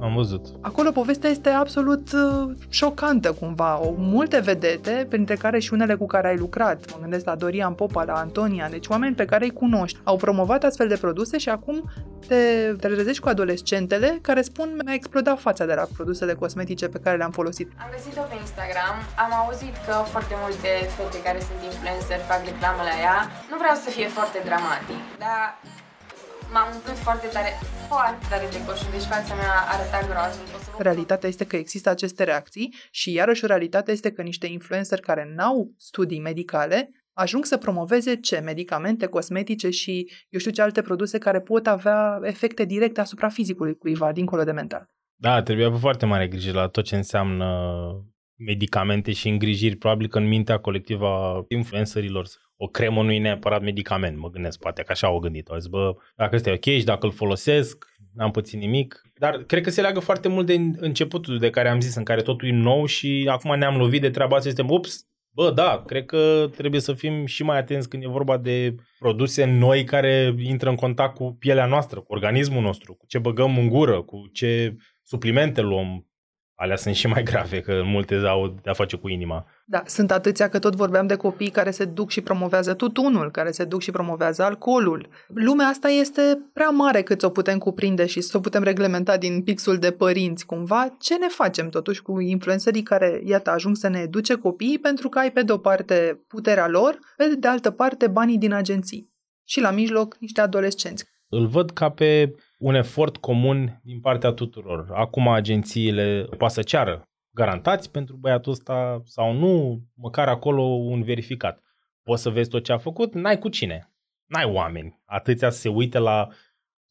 Am 0.03 0.15
văzut. 0.15 0.47
Acolo 0.61 0.91
povestea 0.91 1.31
este 1.31 1.49
absolut 1.49 2.13
uh, 2.13 2.55
șocantă 2.69 3.33
cumva. 3.33 3.81
O, 3.81 3.95
multe 3.97 4.39
vedete, 4.39 5.07
printre 5.09 5.35
care 5.35 5.59
și 5.59 5.73
unele 5.73 5.95
cu 5.95 6.07
care 6.07 6.29
ai 6.29 6.37
lucrat. 6.37 6.93
Mă 6.93 6.97
gândesc 7.01 7.25
la 7.25 7.35
Dorian 7.35 7.73
Popa, 7.73 8.03
la 8.05 8.15
Antonia, 8.15 8.69
deci 8.69 8.87
oameni 8.87 9.15
pe 9.15 9.25
care 9.25 9.45
îi 9.45 9.51
cunoști. 9.51 9.99
Au 10.05 10.17
promovat 10.17 10.65
astfel 10.65 10.89
de 10.89 10.97
produse 10.97 11.39
și 11.39 11.49
acum 11.49 11.91
te, 12.27 12.43
te 12.81 12.89
trezești 12.89 13.23
cu 13.23 13.29
adolescentele 13.29 14.19
care 14.23 14.43
spun 14.43 14.69
mi-a 14.85 14.95
explodat 14.95 15.39
fața 15.41 15.65
de 15.65 15.75
la 15.75 15.87
produsele 15.97 16.35
cosmetice 16.35 16.89
pe 16.89 16.99
care 17.05 17.17
le-am 17.17 17.31
folosit. 17.31 17.69
Am 17.85 17.89
găsit-o 17.97 18.23
pe 18.31 18.37
Instagram, 18.45 18.97
am 19.25 19.33
auzit 19.43 19.75
că 19.87 19.95
foarte 20.15 20.35
multe 20.43 20.71
fete 20.97 21.19
care 21.27 21.41
sunt 21.49 21.61
influencer 21.71 22.19
fac 22.31 22.41
reclamă 22.51 22.83
la 22.91 22.95
ea. 23.07 23.19
Nu 23.51 23.57
vreau 23.63 23.77
să 23.85 23.89
fie 23.97 24.09
foarte 24.19 24.39
dramatic, 24.49 25.01
dar 25.25 25.43
m-am 26.53 26.69
umplut 26.75 26.97
foarte 26.97 27.27
tare, 27.33 27.51
foarte 27.89 28.27
tare 28.31 28.47
de 28.55 28.65
coșul, 28.67 28.91
deci 28.91 29.09
fața 29.15 29.35
mea 29.35 29.55
arăta 29.73 29.99
groaznic. 30.11 30.49
O 30.57 30.59
să 30.65 30.69
vă 30.77 30.83
Realitatea 30.83 31.29
este 31.29 31.47
că 31.47 31.57
există 31.57 31.89
aceste 31.91 32.25
reacții 32.25 32.75
și 32.91 33.13
iarăși 33.13 33.47
realitatea 33.47 33.93
este 33.93 34.13
că 34.13 34.23
niște 34.23 34.47
influenceri 34.47 35.01
care 35.01 35.33
n-au 35.37 35.75
studii 35.77 36.21
medicale 36.21 36.91
ajung 37.13 37.45
să 37.45 37.57
promoveze 37.57 38.15
ce? 38.15 38.39
Medicamente, 38.39 39.07
cosmetice 39.07 39.71
și 39.71 40.11
eu 40.29 40.39
știu 40.41 40.53
ce 40.53 40.63
alte 40.63 40.83
produse 40.83 41.19
care 41.19 41.41
pot 41.41 41.67
avea 41.67 42.19
efecte 42.23 42.65
directe 42.65 43.01
asupra 43.01 43.29
fizicului 43.29 43.77
cuiva, 43.77 44.13
dincolo 44.13 44.43
de 44.45 44.53
mental. 44.53 44.89
Da, 45.17 45.43
trebuie 45.43 45.67
avut 45.67 45.81
foarte 45.81 46.07
mare 46.07 46.29
grijă 46.29 46.53
la 46.53 46.69
tot 46.69 46.85
ce 46.85 46.97
înseamnă 46.97 47.47
medicamente 48.35 49.13
și 49.13 49.29
îngrijiri. 49.29 49.77
Probabil 49.77 50.09
că 50.09 50.19
în 50.19 50.29
mintea 50.29 50.59
colectivă 50.59 51.07
a 51.07 51.45
influencerilor 51.49 52.27
o 52.63 52.67
cremă 52.67 53.03
nu 53.03 53.13
e 53.13 53.19
neapărat 53.19 53.63
medicament, 53.63 54.19
mă 54.19 54.31
gândesc, 54.31 54.59
poate 54.59 54.83
că 54.83 54.93
așa 54.93 55.07
au 55.07 55.19
gândit. 55.19 55.49
Au 55.49 55.59
zis, 55.59 55.69
bă, 55.69 55.95
dacă 56.17 56.37
ăsta 56.37 56.51
e 56.51 56.53
ok 56.53 56.65
și 56.65 56.85
dacă 56.85 57.07
îl 57.07 57.13
folosesc, 57.13 57.85
n-am 58.15 58.31
pățit 58.31 58.61
nimic. 58.61 59.03
Dar 59.15 59.37
cred 59.37 59.63
că 59.63 59.71
se 59.71 59.81
leagă 59.81 60.01
foarte 60.01 60.29
mult 60.29 60.47
de 60.47 60.55
începutul 60.77 61.39
de 61.39 61.51
care 61.51 61.69
am 61.69 61.81
zis, 61.81 61.95
în 61.95 62.05
care 62.05 62.23
totul 62.23 62.49
e 62.49 62.53
nou 62.53 62.87
și 62.87 63.27
acum 63.31 63.59
ne-am 63.59 63.77
lovit 63.77 64.01
de 64.01 64.11
treaba 64.11 64.37
asta, 64.37 64.49
suntem, 64.49 64.71
ups, 64.71 65.05
Bă, 65.33 65.51
da, 65.51 65.83
cred 65.87 66.05
că 66.05 66.51
trebuie 66.57 66.81
să 66.81 66.93
fim 66.93 67.27
și 67.27 67.43
mai 67.43 67.59
atenți 67.59 67.89
când 67.89 68.03
e 68.03 68.09
vorba 68.09 68.37
de 68.37 68.75
produse 68.99 69.45
noi 69.45 69.85
care 69.85 70.35
intră 70.39 70.69
în 70.69 70.75
contact 70.75 71.15
cu 71.15 71.37
pielea 71.39 71.67
noastră, 71.67 72.01
cu 72.01 72.13
organismul 72.13 72.63
nostru, 72.63 72.95
cu 72.95 73.07
ce 73.07 73.19
băgăm 73.19 73.59
în 73.59 73.69
gură, 73.69 74.03
cu 74.03 74.29
ce 74.33 74.77
suplimente 75.03 75.61
luăm. 75.61 76.10
Alea 76.61 76.77
sunt 76.77 76.95
și 76.95 77.07
mai 77.07 77.23
grave, 77.23 77.61
că 77.61 77.83
multe 77.85 78.15
au 78.15 78.59
de-a 78.63 78.73
face 78.73 78.97
cu 78.97 79.09
inima. 79.09 79.47
Da, 79.65 79.83
sunt 79.87 80.11
atâția 80.11 80.49
că 80.49 80.59
tot 80.59 80.75
vorbeam 80.75 81.07
de 81.07 81.17
copii 81.17 81.51
care 81.51 81.71
se 81.71 81.85
duc 81.85 82.11
și 82.11 82.21
promovează 82.21 82.75
tutunul, 82.75 83.31
care 83.31 83.51
se 83.51 83.65
duc 83.65 83.81
și 83.81 83.91
promovează 83.91 84.43
alcoolul. 84.43 85.09
Lumea 85.27 85.67
asta 85.67 85.89
este 85.89 86.39
prea 86.53 86.69
mare 86.69 87.03
cât 87.03 87.21
să 87.21 87.27
o 87.27 87.31
putem 87.31 87.59
cuprinde 87.59 88.07
și 88.07 88.21
să 88.21 88.37
o 88.37 88.41
putem 88.41 88.63
reglementa 88.63 89.17
din 89.17 89.43
pixul 89.43 89.77
de 89.77 89.91
părinți 89.91 90.47
cumva. 90.47 90.97
Ce 90.99 91.17
ne 91.17 91.27
facem 91.29 91.69
totuși 91.69 92.03
cu 92.03 92.21
influencerii 92.21 92.83
care, 92.83 93.21
iată, 93.25 93.51
ajung 93.51 93.77
să 93.77 93.89
ne 93.89 93.99
educe 93.99 94.35
copiii 94.35 94.79
pentru 94.79 95.09
că 95.09 95.19
ai 95.19 95.33
pe 95.33 95.43
de 95.43 95.53
o 95.53 95.59
parte 95.59 96.25
puterea 96.29 96.69
lor, 96.69 96.99
pe 97.17 97.35
de 97.39 97.49
altă 97.49 97.71
parte 97.71 98.07
banii 98.07 98.39
din 98.39 98.53
agenții. 98.53 99.11
Și 99.45 99.61
la 99.61 99.71
mijloc 99.71 100.17
niște 100.19 100.41
adolescenți. 100.41 101.05
Îl 101.29 101.47
văd 101.47 101.71
ca 101.71 101.89
pe 101.89 102.35
un 102.61 102.75
efort 102.75 103.17
comun 103.17 103.81
din 103.83 104.01
partea 104.01 104.31
tuturor. 104.31 104.91
Acum 104.93 105.29
agențiile 105.29 106.27
poate 106.39 106.55
să 106.55 106.63
ceară 106.63 107.03
garantați 107.31 107.91
pentru 107.91 108.17
băiatul 108.17 108.53
ăsta 108.53 109.01
sau 109.05 109.33
nu, 109.33 109.83
măcar 109.95 110.29
acolo 110.29 110.63
un 110.63 111.03
verificat. 111.03 111.63
Poți 112.03 112.23
să 112.23 112.31
vezi 112.31 112.49
tot 112.51 112.65
ce 112.65 112.73
a 112.73 112.79
făcut, 112.79 113.15
n-ai 113.15 113.39
cu 113.39 113.49
cine. 113.49 113.93
N-ai 114.27 114.45
oameni. 114.45 115.01
Atâția 115.05 115.51
să 115.51 115.59
se 115.59 115.69
uite 115.69 115.99
la 115.99 116.29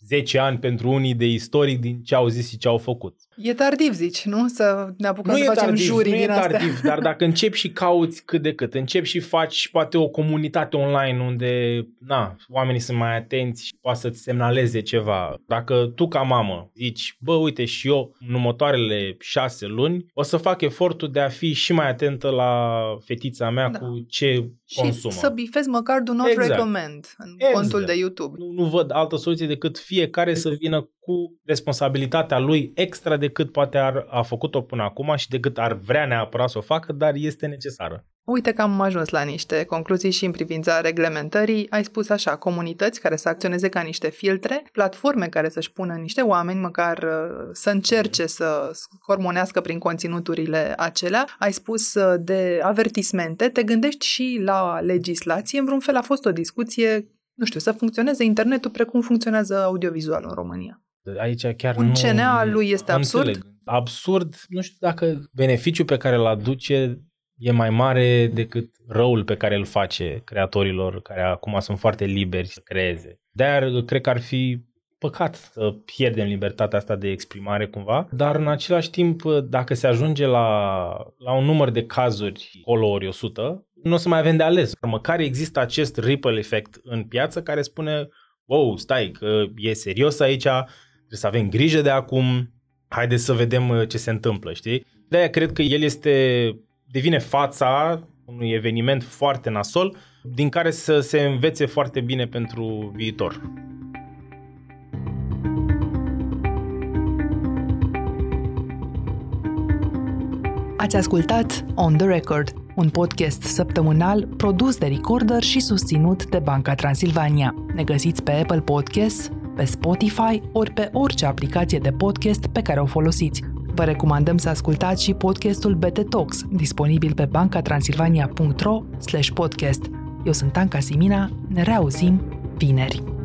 10 0.06 0.38
ani 0.40 0.58
pentru 0.58 0.90
unii 0.90 1.14
de 1.14 1.26
istoric 1.26 1.80
din 1.80 2.02
ce 2.04 2.16
au 2.16 2.28
zis 2.28 2.50
și 2.50 2.58
ce 2.58 2.68
au 2.68 2.78
făcut. 2.78 3.16
E 3.36 3.54
tardiv, 3.54 3.94
zici, 3.94 4.26
nu? 4.26 4.48
Să 4.48 4.94
ne 4.98 5.08
apucăm 5.08 5.32
nu 5.32 5.38
să 5.38 5.44
e 5.44 5.48
facem 5.48 5.66
tardiv, 5.66 5.86
jurii 5.86 6.12
nu 6.12 6.18
din 6.18 6.30
e 6.30 6.32
astea. 6.32 6.50
tardiv, 6.50 6.80
dar 6.82 7.00
dacă 7.00 7.24
începi 7.24 7.58
și 7.58 7.70
cauți 7.70 8.26
cât 8.26 8.42
de 8.42 8.54
cât, 8.54 8.74
începi 8.74 9.08
și 9.08 9.20
faci 9.20 9.70
poate 9.70 9.98
o 9.98 10.08
comunitate 10.08 10.78
online 10.78 11.24
unde 11.24 11.84
na, 12.00 12.36
oamenii 12.48 12.82
sunt 12.82 12.98
mai 12.98 13.16
atenți 13.16 13.66
și 13.66 13.74
poate 13.82 14.00
să-ți 14.00 14.22
semnaleze 14.22 14.82
ceva. 14.82 15.42
Dacă 15.48 15.92
tu 15.96 16.08
ca 16.08 16.22
mamă 16.22 16.72
zici, 16.76 17.18
bă, 17.20 17.34
uite 17.34 17.66
și 17.66 17.88
eu 17.88 18.16
în 18.28 18.34
următoarele 18.34 19.16
șase 19.20 19.66
luni 19.66 20.06
o 20.14 20.24
să 20.24 20.38
fac 20.38 20.62
efortul 20.62 21.12
de 21.12 21.20
a 21.20 21.30
fi 21.30 21.54
și 21.54 21.74
mai 21.74 21.90
atentă 21.90 22.30
la 22.30 22.84
fetița 23.06 23.50
mea 23.50 23.70
da. 23.70 23.80
cu 23.80 24.06
ce 24.08 24.50
Și 24.70 24.80
consumă. 24.80 25.14
să 25.14 25.30
bifezi 25.30 25.70
măcar 25.70 26.02
do 26.02 26.14
not 26.14 26.28
Exact. 26.28 26.50
recommend 26.50 27.16
în 27.18 27.34
Exact. 27.38 27.54
contul 27.54 27.84
de 27.86 27.94
YouTube. 27.98 28.38
Nu, 28.38 28.52
nu 28.52 28.66
văd 28.66 28.92
altă 28.94 29.16
soluție 29.16 29.48
decât 29.48 29.78
fiecare 29.78 30.34
să 30.34 30.50
vină 30.50 30.90
cu 31.10 31.40
responsabilitatea 31.46 32.40
lui 32.40 32.72
extra 32.76 33.18
decât 33.18 33.52
poate 33.52 33.78
ar, 33.78 34.06
a 34.10 34.22
făcut-o 34.22 34.62
până 34.62 34.84
acum 34.84 35.14
și 35.16 35.30
decât 35.30 35.58
ar 35.58 35.74
vrea 35.74 36.06
neapărat 36.06 36.50
să 36.50 36.58
o 36.58 36.62
facă, 36.62 36.94
dar 36.94 37.14
este 37.16 37.46
necesară. 37.46 38.06
Uite 38.24 38.54
că 38.54 38.62
am 38.62 38.82
ajuns 38.82 39.10
la 39.10 39.22
niște 39.22 39.64
concluzii 39.64 40.12
și 40.12 40.26
în 40.26 40.32
privința 40.32 40.82
reglementării. 40.82 41.70
Ai 41.70 41.84
spus 41.84 42.10
așa, 42.10 42.36
comunități 42.36 43.02
care 43.02 43.16
să 43.16 43.30
acționeze 43.30 43.70
ca 43.70 43.82
niște 43.82 44.10
filtre, 44.10 44.64
platforme 44.72 45.28
care 45.28 45.50
să-și 45.50 45.72
pună 45.72 45.94
niște 45.94 46.22
oameni, 46.22 46.60
măcar 46.60 46.98
uh, 46.98 47.50
să 47.52 47.70
încerce 47.70 48.26
să 48.26 48.72
hormonească 49.08 49.62
prin 49.62 49.80
conținuturile 49.80 50.74
acelea. 50.78 51.26
Ai 51.40 51.54
spus 51.54 51.94
uh, 51.94 52.16
de 52.20 52.60
avertismente, 52.64 53.50
te 53.50 53.64
gândești 53.64 54.06
și 54.06 54.40
la 54.44 54.80
legislație. 54.80 55.60
În 55.60 55.66
vreun 55.66 55.80
fel 55.80 55.96
a 55.96 56.02
fost 56.02 56.26
o 56.26 56.32
discuție, 56.32 57.12
nu 57.34 57.46
știu, 57.46 57.60
să 57.60 57.72
funcționeze 57.72 58.24
internetul 58.24 58.72
precum 58.72 59.02
funcționează 59.02 59.64
audiovizualul 59.64 60.30
în 60.30 60.36
România. 60.36 60.84
Aici 61.18 61.48
chiar 61.48 61.76
Un 61.76 61.86
nu... 61.86 61.94
CNA 62.02 62.40
al 62.40 62.52
lui 62.52 62.70
este 62.70 62.92
nu 62.92 62.98
absurd? 62.98 63.28
înțeleg. 63.28 63.48
Absurd, 63.64 64.36
nu 64.48 64.62
știu 64.62 64.78
dacă 64.80 65.30
beneficiul 65.34 65.86
pe 65.86 65.98
care 65.98 66.16
îl 66.16 66.26
aduce 66.26 67.00
e 67.38 67.52
mai 67.52 67.70
mare 67.70 68.28
decât 68.34 68.70
răul 68.88 69.24
pe 69.24 69.36
care 69.36 69.56
îl 69.56 69.66
face 69.66 70.22
creatorilor 70.26 71.02
care 71.02 71.22
acum 71.22 71.60
sunt 71.60 71.80
foarte 71.80 72.06
liberi 72.06 72.48
să 72.48 72.62
creeze. 72.64 73.20
De-aia 73.32 73.84
cred 73.86 74.02
că 74.02 74.10
ar 74.10 74.20
fi 74.20 74.68
păcat 74.98 75.36
să 75.36 75.76
pierdem 75.86 76.28
libertatea 76.28 76.78
asta 76.78 76.96
de 76.96 77.10
exprimare 77.10 77.68
cumva, 77.68 78.08
dar 78.12 78.36
în 78.36 78.48
același 78.48 78.90
timp, 78.90 79.22
dacă 79.44 79.74
se 79.74 79.88
ajunge 79.88 80.26
la, 80.26 80.88
la 81.18 81.34
un 81.34 81.46
număr 81.46 81.70
de 81.70 81.86
cazuri 81.86 82.50
acolo 82.62 82.88
ori 82.88 83.08
100, 83.08 83.68
nu 83.84 83.94
o 83.94 83.98
să 83.98 84.10
mai 84.10 84.20
avem 84.20 84.38
de 84.38 84.44
ales. 84.44 84.74
Măcar 84.82 85.20
există 85.20 85.60
acest 85.60 85.98
ripple 85.98 86.40
effect 86.40 86.80
în 86.84 87.04
piață 87.04 87.44
care 87.44 87.62
spune 87.62 88.08
wow, 88.46 88.78
stai, 88.78 89.12
că 89.12 89.44
e 89.56 89.74
serios 89.74 90.20
aici, 90.20 90.48
trebuie 91.10 91.32
să 91.32 91.38
avem 91.38 91.50
grijă 91.50 91.82
de 91.82 91.90
acum, 91.90 92.54
haideți 92.88 93.24
să 93.24 93.34
vedem 93.34 93.70
uh, 93.70 93.88
ce 93.88 93.98
se 93.98 94.10
întâmplă, 94.10 94.54
știi? 94.54 94.86
De-aia 95.08 95.30
cred 95.30 95.52
că 95.52 95.62
el 95.62 95.82
este, 95.82 96.56
devine 96.92 97.18
fața 97.18 98.02
unui 98.26 98.52
eveniment 98.52 99.04
foarte 99.04 99.50
nasol, 99.50 99.98
din 100.24 100.50
care 100.50 100.72
să 100.72 101.00
se 101.00 101.22
învețe 101.22 101.66
foarte 101.66 102.02
bine 102.02 102.26
pentru 102.26 102.92
viitor. 102.96 103.42
Ați 110.78 110.96
ascultat 110.96 111.66
On 111.76 111.98
The 111.98 112.08
Record, 112.08 112.54
un 112.76 112.90
podcast 112.90 113.42
săptămânal 113.42 114.28
produs 114.38 114.78
de 114.78 114.88
Recorder 114.88 115.44
și 115.44 115.60
susținut 115.60 116.26
de 116.26 116.40
Banca 116.40 116.76
Transilvania. 116.76 117.56
Ne 117.76 117.84
găsiți 117.84 118.24
pe 118.24 118.32
Apple 118.32 118.62
Podcasts, 118.62 119.32
pe 119.60 119.66
Spotify 119.66 120.42
ori 120.52 120.72
pe 120.72 120.90
orice 120.94 121.26
aplicație 121.26 121.80
de 121.80 121.92
podcast 121.92 122.48
pe 122.48 122.62
care 122.62 122.80
o 122.80 122.86
folosiți. 122.86 123.44
Vă 123.76 123.84
recomandăm 123.84 124.38
să 124.38 124.50
ascultați 124.50 125.04
și 125.04 125.14
podcastul 125.14 125.76
BT 125.76 126.10
Talks, 126.10 126.46
disponibil 126.52 127.14
pe 127.14 127.26
bancatransilvania.ro 127.26 128.84
podcast. 129.34 129.82
Eu 130.26 130.32
sunt 130.32 130.58
Anca 130.58 130.80
Simina, 130.80 131.30
ne 131.48 131.62
reauzim 131.62 132.22
vineri. 132.58 133.19